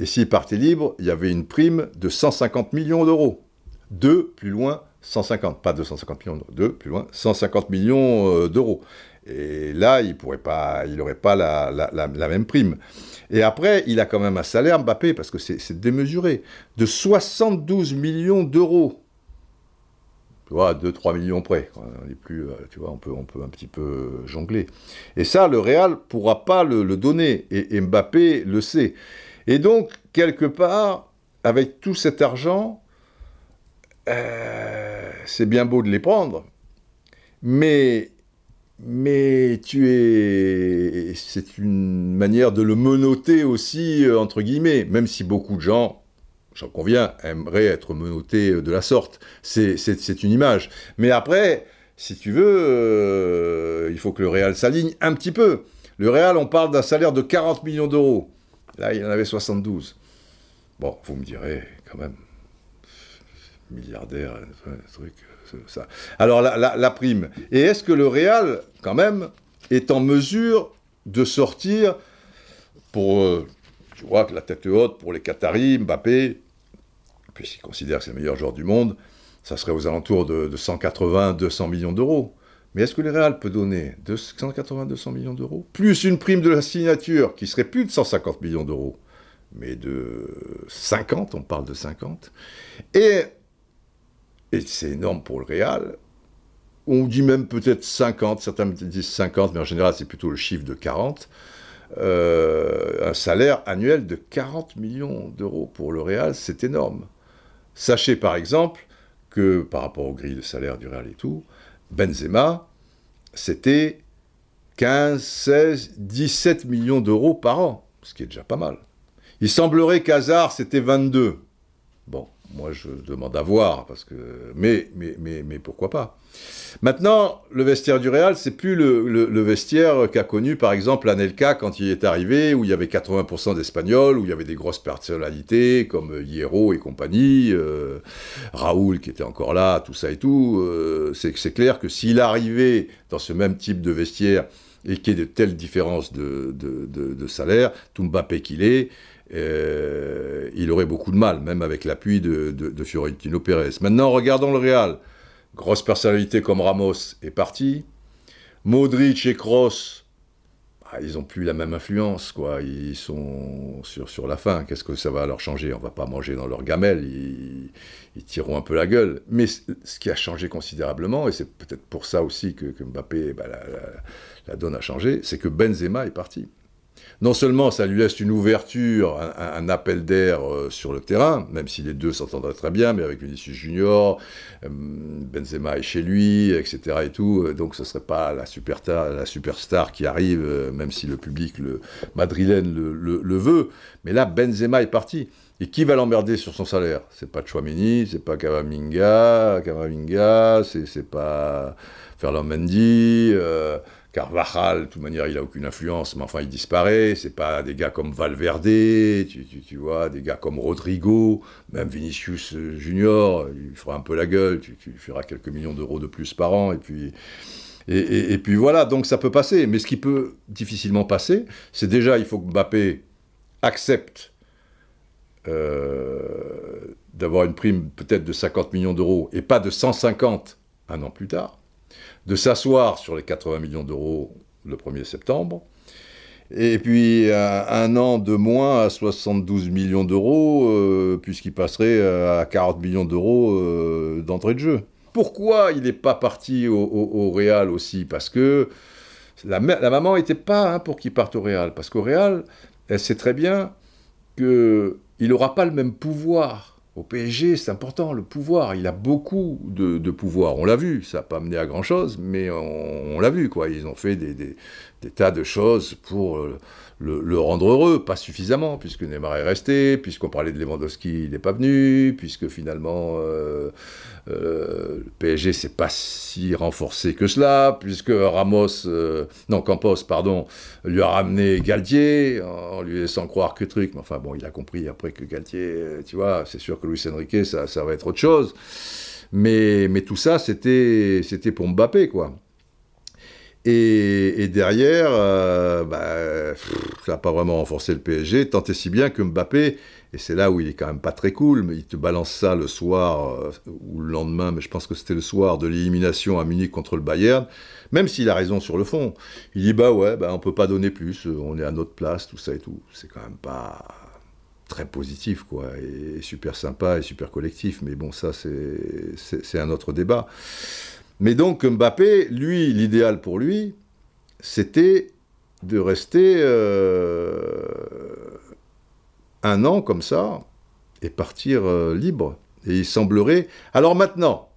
[0.00, 3.44] Et s'il partait libre, il y avait une prime de 150 millions d'euros.
[3.90, 5.62] Deux, plus loin, 150.
[5.62, 6.40] Pas 250 millions.
[6.50, 8.80] Deux, plus loin, 150 millions euh, d'euros.
[9.26, 12.76] Et là, il pourrait pas, il n'aurait pas la, même prime.
[13.30, 16.42] Et après, il a quand même un salaire, Mbappé, parce que c'est démesuré,
[16.76, 19.03] de 72 millions d'euros.
[20.46, 21.70] Tu vois, 2-3 millions près.
[21.76, 24.66] On est plus, euh, tu vois, on peut, on peut un petit peu jongler.
[25.16, 27.46] Et ça, le Real pourra pas le, le donner.
[27.50, 28.94] Et, Mbappé le sait.
[29.46, 31.12] Et donc, quelque part,
[31.44, 32.82] avec tout cet argent,
[34.08, 36.44] euh, c'est bien beau de les prendre,
[37.42, 38.10] mais,
[38.78, 45.24] mais tu es, c'est une manière de le menoter aussi, euh, entre guillemets, même si
[45.24, 46.03] beaucoup de gens,
[46.54, 49.20] j'en conviens, aimeraient être menottés euh, de la sorte.
[49.42, 50.70] C'est, une image.
[50.98, 55.62] Mais après, si tu veux, euh, il faut que le Real s'aligne un petit peu.
[55.98, 58.30] Le Real, on parle d'un salaire de 40 millions d'euros.
[58.78, 59.96] Là, il en avait 72.
[60.80, 62.14] Bon, vous me direz, quand même,
[63.70, 64.40] milliardaire,
[64.92, 65.12] truc,
[65.54, 65.86] euh, ça.
[66.18, 67.30] Alors, la prime.
[67.52, 69.28] Et est-ce que le Real, quand même,
[69.70, 70.72] est en mesure
[71.06, 71.96] de sortir
[72.92, 73.46] pour, euh,
[73.96, 76.40] tu vois, que la tête haute pour les Qataris, Mbappé,
[77.34, 78.96] puisqu'il considère que c'est le meilleur joueur du monde,
[79.42, 82.34] ça serait aux alentours de, de 180-200 millions d'euros.
[82.74, 86.60] Mais est-ce que le Real peut donner 180-200 millions d'euros Plus une prime de la
[86.60, 88.98] signature qui serait plus de 150 millions d'euros,
[89.54, 90.26] mais de
[90.68, 92.32] 50, on parle de 50.
[92.94, 93.24] Et,
[94.66, 95.96] c'est énorme pour le Real.
[96.86, 100.64] On dit même peut-être 50, certains disent 50, mais en général c'est plutôt le chiffre
[100.64, 101.28] de 40.
[101.98, 107.06] Euh, un salaire annuel de 40 millions d'euros pour le Real, c'est énorme.
[107.74, 108.86] Sachez par exemple
[109.30, 111.44] que par rapport aux grilles de salaire du Real et tout,
[111.90, 112.68] Benzema,
[113.34, 114.02] c'était
[114.76, 118.78] 15, 16, 17 millions d'euros par an, ce qui est déjà pas mal.
[119.40, 121.38] Il semblerait qu'Hazard, c'était 22.
[122.06, 124.14] Bon, moi je demande à voir, parce que...
[124.54, 126.18] mais, mais, mais, mais pourquoi pas?
[126.82, 131.54] Maintenant, le vestiaire du Real, c'est plus le, le- vestiaire qu'a connu par exemple Anelka
[131.54, 134.54] quand il est arrivé, où il y avait 80% d'Espagnols, où il y avait des
[134.56, 137.98] grosses personnalités comme Hierro et compagnie, euh,
[138.52, 140.58] Raoul qui était encore là, tout ça et tout.
[140.60, 144.46] euh, c'est c'est clair que s'il arrivait dans ce même type de vestiaire
[144.86, 148.62] et qu'il y ait de telles différences de, de, de- de salaire, tout Mbappé qu'il
[148.62, 148.90] est,
[149.34, 153.70] euh, il aurait beaucoup de mal, même avec l'appui de, Fiorentino Pérez.
[153.80, 154.98] Maintenant, regardons le Real.
[155.56, 157.84] Grosse personnalité comme Ramos est parti.
[158.64, 160.02] Modric et Kroos,
[160.90, 162.62] ah, ils n'ont plus la même influence, quoi.
[162.62, 164.64] Ils sont sur, sur la fin.
[164.64, 165.72] Qu'est-ce que ça va leur changer?
[165.74, 167.04] On va pas manger dans leur gamelle.
[167.04, 167.70] Ils,
[168.16, 169.22] ils tireront un peu la gueule.
[169.28, 173.46] Mais ce qui a changé considérablement, et c'est peut-être pour ça aussi que, Mbappé, bah,
[173.48, 173.64] la-
[174.46, 176.48] la donne a changé, c'est que Benzema est parti.
[177.20, 181.68] Non seulement ça lui laisse une ouverture, un, appel d'air euh, sur le terrain, même
[181.68, 184.20] si les deux s'entendraient très bien, mais avec Vinicius Junior,
[184.64, 186.96] euh, Benzema est chez lui, etc.
[187.04, 191.58] et tout, euh, donc ce serait pas la superstar, qui arrive, même si le public
[191.58, 191.80] le
[192.14, 193.70] madrilène le, veut.
[194.04, 195.28] Mais là, Benzema est parti.
[195.60, 197.02] Et qui va l'emmerder sur son salaire?
[197.10, 201.76] C'est pas Chouameni, c'est pas Kamavinga, Kamavinga, c'est pas
[202.18, 203.32] Ferland Mendy,
[204.14, 207.14] Carvajal, de toute manière, il a aucune influence, mais enfin, il disparaît.
[207.16, 209.46] C'est pas des gars comme Valverde, tu,
[210.12, 211.42] des gars comme Rodrigo,
[211.72, 215.74] même Vinicius euh, Junior, il fera un peu la gueule, tu, tu feras quelques millions
[215.74, 216.78] d'euros de plus par an, et
[218.38, 219.66] puis voilà, donc ça peut passer.
[219.66, 223.02] Mais ce qui peut difficilement passer, c'est déjà, il faut que Mbappé
[223.62, 224.32] accepte
[225.48, 230.56] euh, d'avoir une prime peut-être de 50 millions d'euros et pas de 150
[230.88, 231.58] un an plus tard.
[232.26, 234.32] De s'asseoir sur les 80 millions d'euros
[234.64, 235.62] le 1er septembre,
[236.50, 242.40] et puis un, un an de moins à 72 millions d'euros, euh, puisqu'il passerait euh,
[242.40, 244.80] à 40 millions d'euros euh, d'entrée de jeu.
[245.12, 248.04] Pourquoi il n'est pas parti au, Real aussi?
[248.04, 248.68] Parce que
[249.44, 251.72] la maman n'était pas hein, pour qu'il parte au Real.
[251.72, 252.44] Parce qu'au Real,
[252.88, 253.72] elle sait très bien
[254.36, 256.73] qu'il n'aura pas le même pouvoir.
[256.96, 258.76] Au PSG, c'est important, le pouvoir.
[258.76, 260.56] Il a beaucoup de, pouvoir.
[260.58, 263.68] On l'a vu, ça n'a pas mené à grand-chose, mais on, l'a vu, quoi.
[263.68, 264.56] Ils ont fait des-
[265.04, 266.58] des tas de choses pour euh,
[266.98, 271.30] le, le rendre heureux, pas suffisamment, puisque Neymar est resté, puisqu'on parlait de Lewandowski, il
[271.30, 273.70] n'est pas venu, puisque finalement euh,
[274.28, 280.46] euh, le PSG s'est pas si renforcé que cela, puisque Ramos, euh, non Campos, pardon,
[280.84, 283.92] lui a ramené Galtier en lui laissant croire que truc.
[283.94, 286.86] Mais enfin bon, il a compris après que Galtier, euh, tu vois, c'est sûr que
[286.86, 288.54] Luis Enrique, ça, ça va être autre chose.
[289.32, 292.34] Mais, mais tout ça, c'était c'était pour Mbappé, quoi.
[293.66, 296.54] Et, derrière, euh, bah,
[297.06, 299.78] ça n'a pas vraiment renforcé le PSG, tant et si bien que Mbappé,
[300.12, 302.30] et c'est là où il est quand même pas très cool, mais il te balance
[302.30, 305.66] ça le soir euh, ou le lendemain, mais je pense que c'était le soir de
[305.66, 307.46] l'élimination à Munich contre le Bayern,
[307.90, 309.14] même s'il a raison sur le fond.
[309.54, 312.28] Il dit bah ouais, bah, on peut pas donner plus, on est à notre place,
[312.28, 312.82] tout ça et tout.
[312.92, 313.82] C'est quand même pas
[314.68, 319.92] très positif, quoi, et super sympa et super collectif, mais bon, ça c'est un autre
[319.94, 320.26] débat.
[321.20, 323.74] Mais donc Mbappé, lui, l'idéal pour lui,
[324.40, 325.12] c'était
[325.62, 327.64] de rester euh,
[329.42, 330.40] un an comme ça
[331.02, 332.36] et partir euh, libre.
[332.66, 333.48] Et il semblerait.
[333.72, 334.48] Alors maintenant,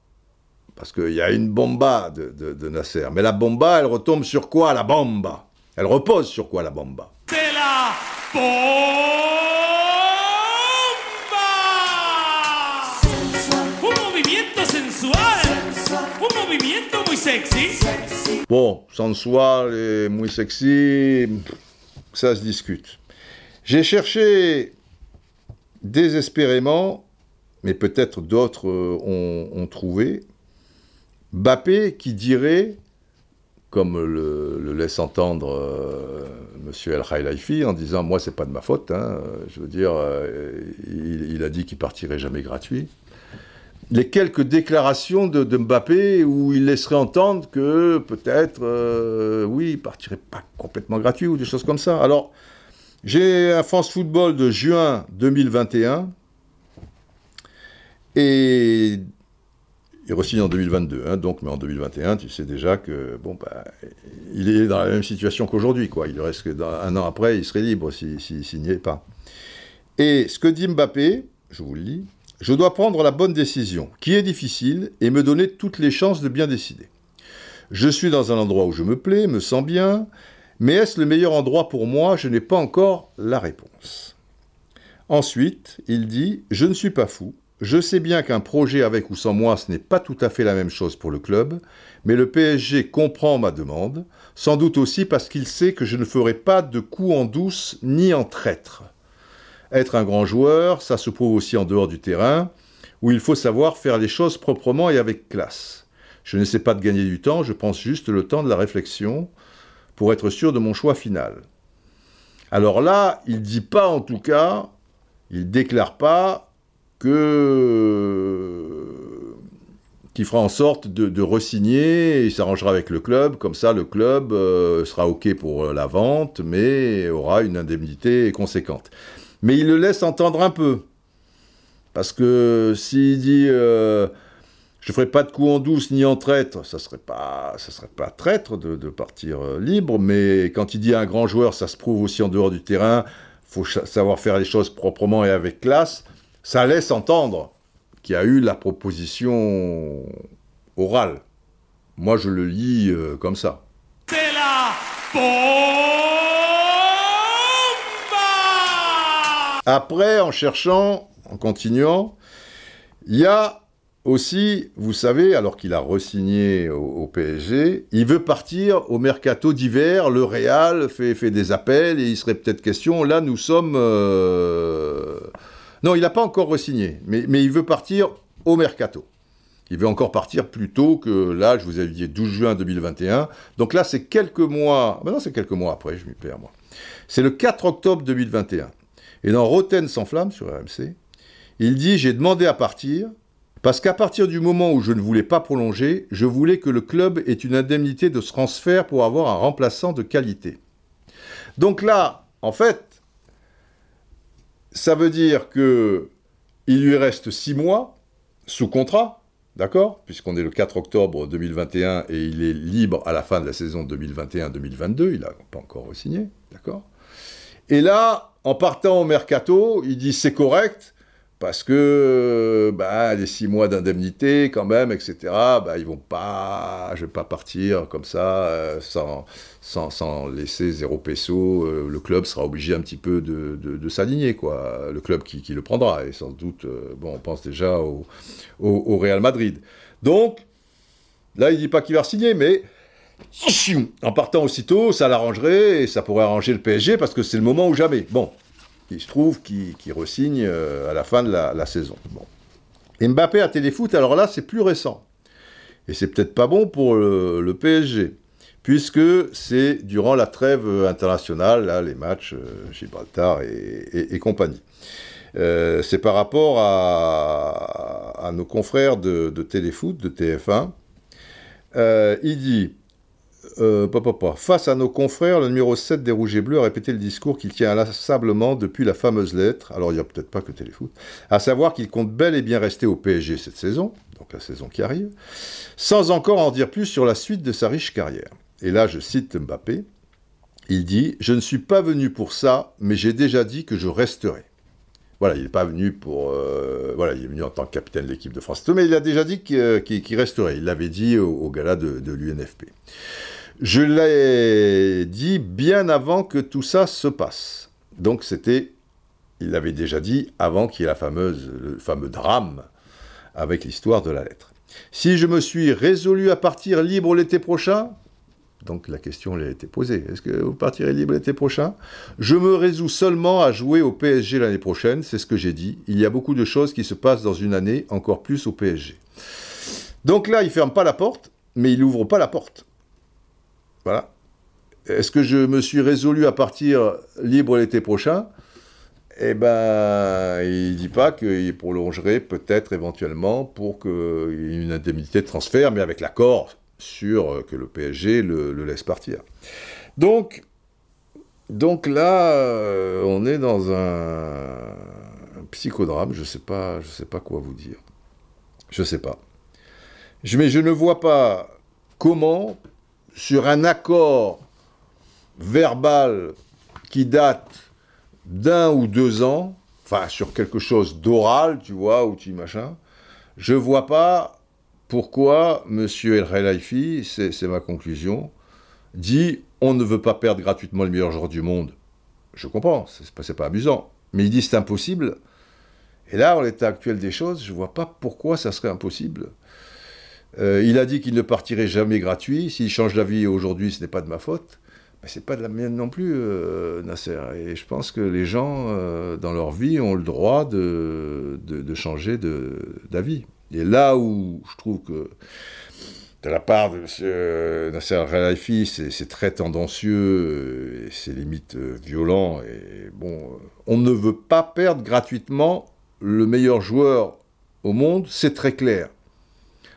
[0.75, 4.23] parce qu'il y a une bomba de, de- de Nasser, mais la bomba, elle retombe
[4.23, 5.45] sur quoi la bomba?
[5.75, 7.11] Elle repose sur quoi la bomba?
[7.27, 7.91] De la
[8.33, 9.36] bomba.
[18.47, 21.27] Bon, sensual et muy sexy,
[22.13, 22.99] ça se discute.
[23.65, 24.71] J'ai cherché
[25.81, 27.05] désespérément,
[27.63, 30.21] mais peut-être d'autres euh, ont, trouvé,
[31.33, 32.75] Bappé qui dirait,
[33.71, 36.25] comme le, laisse entendre euh,
[36.65, 39.91] Monsieur El Khailaifi, en disant Moi, c'est pas de ma faute, hein, je veux dire,
[39.93, 42.87] euh, il a dit qu'il partirait jamais gratuit
[43.91, 50.17] les quelques déclarations de, Mbappé où il laisserait entendre que peut-être, euh, oui, il partirait
[50.17, 52.01] pas complètement gratuit ou des choses comme ça.
[52.01, 52.31] Alors,
[53.03, 56.09] j'ai un France Football de juin 2021
[58.15, 58.99] et
[60.09, 63.65] il re-signe en 2022, hein, donc, mais en 2021, tu sais déjà que, bon, bah,
[64.33, 66.07] il est dans la même situation qu'aujourd'hui, quoi.
[66.07, 69.05] Il reste que un an après, il serait libre s'il si, n'y est pas.
[69.97, 72.05] Et ce que dit Mbappé, je vous le lis,
[72.39, 76.21] je dois prendre la bonne décision, qui est difficile, et me donner toutes les chances
[76.21, 76.87] de bien décider.
[77.71, 80.07] Je suis dans un endroit où je me plais, me sens bien,
[80.59, 82.15] mais est-ce le meilleur endroit pour moi?
[82.15, 84.15] Je n'ai pas encore la réponse.
[85.09, 87.33] Ensuite, il dit Je ne suis pas fou.
[87.59, 90.43] Je sais bien qu'un projet avec ou sans moi, ce n'est pas tout à fait
[90.43, 91.59] la même chose pour le club,
[92.05, 96.05] mais le PSG comprend ma demande, sans doute aussi parce qu'il sait que je ne
[96.05, 98.83] ferai pas de coup en douce ni en traître.
[99.71, 102.51] Être un grand joueur, ça se prouve aussi en dehors du terrain,
[103.01, 105.87] où il faut savoir faire les choses proprement et avec classe.
[106.23, 109.29] Je n'essaie pas de gagner du temps, je pense juste le temps de la réflexion
[109.95, 111.41] pour être sûr de mon choix final.
[112.51, 114.69] Alors là, il dit pas en tout cas,
[115.31, 116.51] il déclare pas
[116.99, 117.07] que
[120.13, 123.83] qu'il fera en sorte de, de re-signer, il s'arrangera avec le club, comme ça le
[123.83, 128.89] club euh, sera OK pour euh, la vente, mais aura une indemnité conséquente.
[129.41, 130.83] Mais il le laisse entendre un peu.
[131.93, 134.07] Parce que s'il dit euh,
[134.81, 136.99] je ferai pas de coup en douce ni en traître, ça serait
[137.57, 139.99] serait pas traître de, partir euh, libre.
[139.99, 143.03] Mais quand il dit un grand joueur, ça se prouve aussi en dehors du terrain.
[143.47, 146.03] Faut cha- savoir faire les choses proprement et avec classe.
[146.43, 147.51] Ça laisse entendre
[148.03, 150.03] qu'il y a eu la proposition
[150.77, 151.21] orale.
[151.97, 153.63] Moi, je le lis euh, comme ça.
[154.07, 154.71] De la
[155.13, 156.46] bomba.
[159.69, 162.15] Après, en cherchant, en continuant,
[163.05, 163.63] il y a
[164.05, 169.51] aussi, vous savez, alors qu'il a re-signé au, au PSG, il veut partir au mercato
[169.51, 170.09] d'hiver.
[170.09, 173.03] Le Real fait, des appels et il serait peut-être question.
[173.03, 173.73] Là, nous sommes.
[173.75, 175.19] euh,
[175.83, 178.11] Non, il n'a pas encore re-signé, mais, il veut partir
[178.45, 179.03] au mercato.
[179.69, 183.27] Il veut encore partir plus tôt que là, je vous avais dit 12 juin 2021.
[183.57, 185.01] Donc là, c'est quelques mois.
[185.05, 186.53] Non, c'est quelques mois après, je m'y perds, moi.
[187.09, 188.69] C'est le 4 octobre 2021.
[189.27, 190.93] Et dans Roten sans flamme sur RMC,
[191.59, 193.09] il dit J'ai demandé à partir,
[193.61, 196.79] Parce qu'à partir du moment où je ne voulais pas prolonger, je voulais que le
[196.79, 200.59] club ait une indemnité de transfert pour avoir un remplaçant de qualité.
[201.57, 203.01] Donc là, en fait,
[204.71, 206.07] ça veut dire que
[206.67, 207.99] il lui reste six mois
[208.45, 209.21] sous contrat,
[209.57, 213.45] d'accord Puisqu'on est le 4 octobre 2021 et il est libre à la fin de
[213.45, 216.83] la saison 2021-2022, il n'a pas encore signé, d'accord
[217.67, 220.93] Et là, en partant au mercato, il dit c'est correct,
[221.37, 225.17] parce que bah, les six mois d'indemnité quand même, etc.
[225.23, 229.25] Bah, ils vont pas, je vais pas partir comme ça euh, sans,
[229.59, 231.65] sans, sans laisser zéro peso.
[231.65, 234.91] Euh, le club sera obligé un petit peu de, de, s'aligner, quoi.
[234.93, 238.05] Le club qui, qui, le prendra et sans doute, euh, bon, on pense déjà au,
[238.61, 239.59] au, au, Real Madrid.
[240.03, 240.39] Donc
[241.35, 242.63] là, il dit pas qu'il va signer, mais
[244.03, 247.43] en partant aussitôt, ça l'arrangerait et ça pourrait arranger le PSG parce que c'est le
[247.43, 248.05] moment ou jamais.
[248.09, 248.31] Bon,
[248.91, 251.95] il se trouve qu'il qu resigne euh, à la fin de la, saison.
[252.11, 252.25] Bon.
[253.01, 255.03] Mbappé à Téléfoot, alors là, c'est plus récent.
[255.87, 258.15] Et c'est peut-être pas bon pour le, PSG,
[258.63, 258.99] puisque
[259.33, 264.61] c'est durant la trêve internationale, là, les matchs euh, Gibraltar et, compagnie.
[265.35, 270.71] Euh, c'est par rapport à, nos confrères de, Téléfoot, de TF1.
[271.75, 272.73] Euh, il dit
[273.59, 273.87] euh.
[274.35, 277.37] Face à nos confrères, le numéro 7 des Rouges et Bleus a répété le discours
[277.37, 280.91] qu'il tient inlassablement depuis la fameuse lettre, alors il n'y a peut-être pas que Téléfoot,
[281.29, 284.67] à savoir qu'il compte bel et bien rester au PSG cette saison, donc la saison
[284.67, 285.09] qui arrive,
[285.75, 288.29] sans encore en dire plus sur la suite de sa riche carrière.
[288.61, 289.83] Et là, je cite Mbappé,
[290.69, 293.87] il dit «Je ne suis pas venu pour ça, mais j'ai déjà dit que je
[293.87, 294.43] resterai».
[295.19, 296.31] Voilà, il n'est pas venu pour...
[296.31, 298.93] Euh, voilà, il est venu en tant que capitaine de l'équipe de France, mais il
[298.93, 300.57] a déjà dit qu'il qu qu resterait.
[300.57, 302.65] Il l'avait dit au, gala de l'UNFP.
[303.61, 307.71] Je l'ai dit bien avant que tout ça se passe.
[307.97, 308.71] Donc c'était,
[309.39, 312.61] il l'avait déjà dit avant qu'il y ait la fameuse, le fameux drame
[313.33, 314.51] avec l'histoire de la lettre.
[314.91, 317.89] Si je me suis résolu à partir libre l'été prochain,
[318.63, 321.73] donc la question lui a été posée, est-ce que vous partirez libre l'été prochain?
[322.19, 325.79] Je me résous seulement à jouer au PSG l'année prochaine, c'est ce que j'ai dit.
[325.87, 328.51] Il y a beaucoup de choses qui se passent dans une année, encore plus au
[328.51, 328.99] PSG.
[330.05, 332.66] Donc là, il ferme pas la porte, mais il ouvre pas la porte.
[333.87, 334.09] Voilà.
[334.87, 338.27] Est-ce que je me suis résolu à partir libre l'été prochain?
[339.17, 345.21] Eh ben, il dit pas qu'il prolongerait peut-être éventuellement pour qu'il y ait une indemnité
[345.21, 349.19] de transfert, mais avec l'accord sur que le PSG le, laisse partir.
[349.97, 350.43] Donc,
[351.87, 354.75] là, euh, on est dans un,
[355.51, 356.11] psychodrame.
[356.11, 356.41] Je sais
[356.83, 357.77] sais pas quoi vous dire.
[358.69, 359.17] Je sais pas.
[360.35, 361.57] Mais je ne vois pas
[361.97, 362.57] comment
[363.17, 364.39] sur un accord
[365.39, 366.33] verbal
[366.91, 367.49] qui date
[368.25, 372.77] d'un ou deux ans, enfin sur quelque chose d'oral, tu vois, ou tu machin,
[373.35, 374.39] je vois pas
[374.87, 375.87] pourquoi M.
[376.03, 378.29] El Khelaifi, c'est ma conclusion,
[378.93, 381.71] dit on ne veut pas perdre gratuitement le meilleur joueur du monde.
[382.35, 383.89] Je comprends, c'est pas, pas amusant.
[384.13, 385.17] Mais il dit c'est impossible.
[386.11, 389.31] Et là, en l'état actuel des choses, je vois pas pourquoi ça serait impossible.
[390.39, 392.49] Euh, il a dit qu'il ne partirait jamais gratuit.
[392.49, 394.59] S'il change d'avis aujourd'hui, ce n'est pas de ma faute.
[395.01, 397.17] Mais c'est pas de la mienne non plus, euh, Nasser.
[397.35, 401.39] Et je pense que les gens, euh, dans leur vie, ont le droit de,
[401.75, 402.17] changer
[402.89, 403.25] d'avis.
[403.51, 405.09] Et là où je trouve que,
[406.23, 407.71] de la part de M.
[407.71, 412.41] Nasser Al-Khelaifi, c'est très tendancieux, c'est limite violent.
[412.41, 415.65] Et bon, on ne veut pas perdre gratuitement
[415.99, 417.17] le meilleur joueur
[417.63, 418.89] au monde, c'est très clair.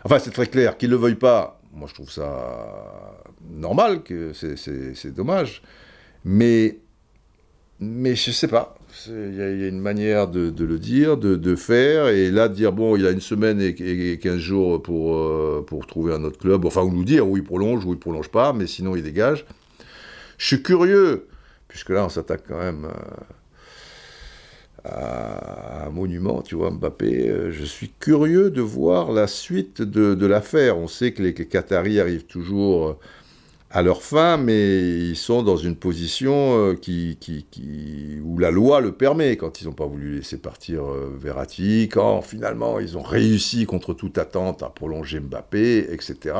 [0.04, 4.32] Enfin, c'est très clair, qu'il ne le veuille pas, moi je trouve ça normal, que
[4.32, 5.62] c'est dommage.
[6.24, 6.78] Mais,
[7.78, 8.76] mais je sais pas.
[9.06, 12.72] Il y, a une manière de, le dire, de, de, faire, et là, de dire,
[12.72, 13.68] bon, il a une semaine et,
[14.12, 17.36] et 15 jours pour, euh, pour trouver un autre club, enfin, ou nous dire, où
[17.36, 19.46] il prolonge, ou il prolonge pas, mais sinon il dégage.
[20.38, 21.28] Je suis curieux,
[21.68, 22.86] puisque là, on s'attaque quand même.
[22.86, 22.90] Euh,
[24.84, 27.28] à un monument, tu vois, Mbappé.
[27.28, 30.78] Euh, je suis curieux de voir la suite de, l'affaire.
[30.78, 32.98] On sait que les, Qataris arrivent toujours
[33.70, 38.50] à leur fin, mais ils sont dans une position euh, qui, qui, qui, où la
[38.50, 42.98] loi le permet, quand ils n'ont pas voulu laisser partir euh, Verratti, quand finalement ils
[42.98, 46.34] ont réussi contre toute attente à prolonger Mbappé, etc.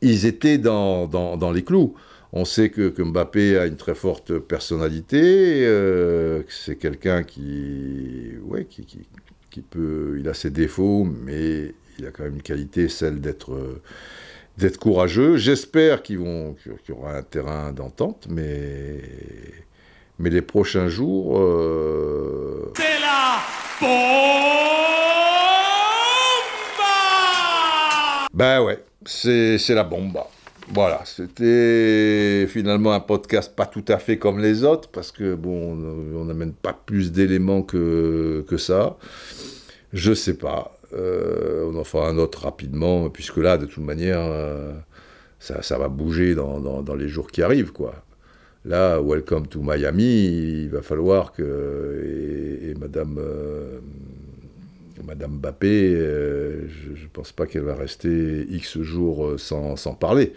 [0.00, 1.96] Ils étaient dans les clous.
[2.32, 8.66] On sait que, que, Mbappé a une très forte personnalité, euh, c'est quelqu'un qui, ouais,
[8.66, 9.00] qui, qui,
[9.50, 13.80] qui, peut, il a ses défauts, mais il a quand même une qualité, celle d'être
[14.58, 15.36] d'être courageux.
[15.36, 19.00] J'espère qu'ils vont, qu'il y aura un terrain d'entente, mais
[20.18, 21.38] mais les prochains jours.
[21.38, 22.72] Euh...
[22.76, 23.38] C'est la
[23.80, 24.28] bombe
[28.34, 30.28] Ben ouais, c'est la bomba.
[30.74, 35.72] Voilà, c'était finalement un podcast pas tout à fait comme les autres, parce que bon,
[36.14, 38.98] on n'amène pas plus d'éléments que, que ça.
[39.92, 40.76] Je sais pas.
[40.94, 44.74] Euh, on en fera un autre rapidement, puisque là, de toute manière, euh,
[45.38, 47.94] ça, ça va bouger dans, dans, les jours qui arrivent, quoi.
[48.64, 50.26] Là, Welcome to Miami,
[50.64, 52.02] il va falloir que.
[52.04, 53.16] Et, et Madame.
[53.18, 53.80] euh,
[55.04, 59.94] Madame Bappé, euh, je ne pense pas qu'elle va rester X jours euh, sans, sans
[59.94, 60.32] parler.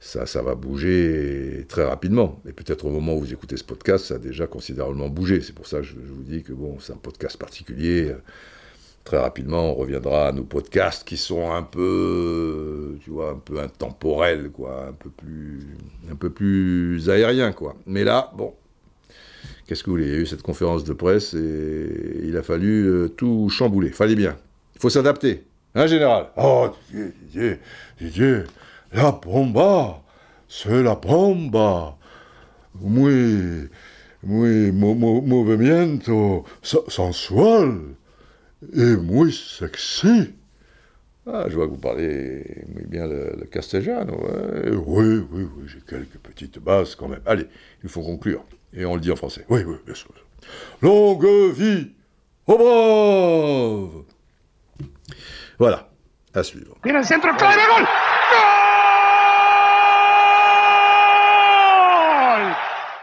[0.00, 2.40] Ça, ça va bouger très rapidement.
[2.46, 5.40] Et peut-être au moment où vous écoutez ce podcast, ça a déjà considérablement bougé.
[5.40, 8.12] C'est pour ça que je, vous dis que bon, c'est un podcast particulier.
[9.04, 13.60] Très rapidement, on reviendra à nos podcasts qui sont un peu, tu vois, un peu
[13.60, 15.60] intemporels, quoi, un peu plus,
[16.10, 17.76] un peu plus aériens, quoi.
[17.86, 18.54] Mais là, bon,
[19.66, 20.06] qu'est-ce que vous voulez?
[20.08, 23.90] Il y a eu cette conférence de presse et il a fallu euh, tout chambouler.
[23.90, 24.36] Fallait bien.
[24.74, 25.44] Il faut s'adapter,
[25.74, 26.26] hein, général?
[26.36, 27.58] Oh, Didier, Didier,
[28.00, 28.36] Didier,
[28.92, 30.02] la bomba,
[30.48, 31.96] c'est la bomba.
[34.22, 37.94] Mo- mo- movimiento se- sensual
[38.72, 40.32] et muy sexy.
[41.26, 44.12] Ah, je vois que vous parlez bien le, le castellano.
[44.14, 44.62] ouais.
[44.66, 47.20] Eh oui, oui, oui, j'ai quelques petites bases quand même.
[47.26, 47.46] Allez,
[47.82, 48.44] il faut conclure.
[48.76, 49.44] Et on le dit en français.
[49.48, 50.08] Oui, oui, bien sûr.
[50.82, 51.92] Longue vie
[52.46, 54.04] aux braves
[55.58, 55.90] Voilà,
[56.34, 56.76] à suivre.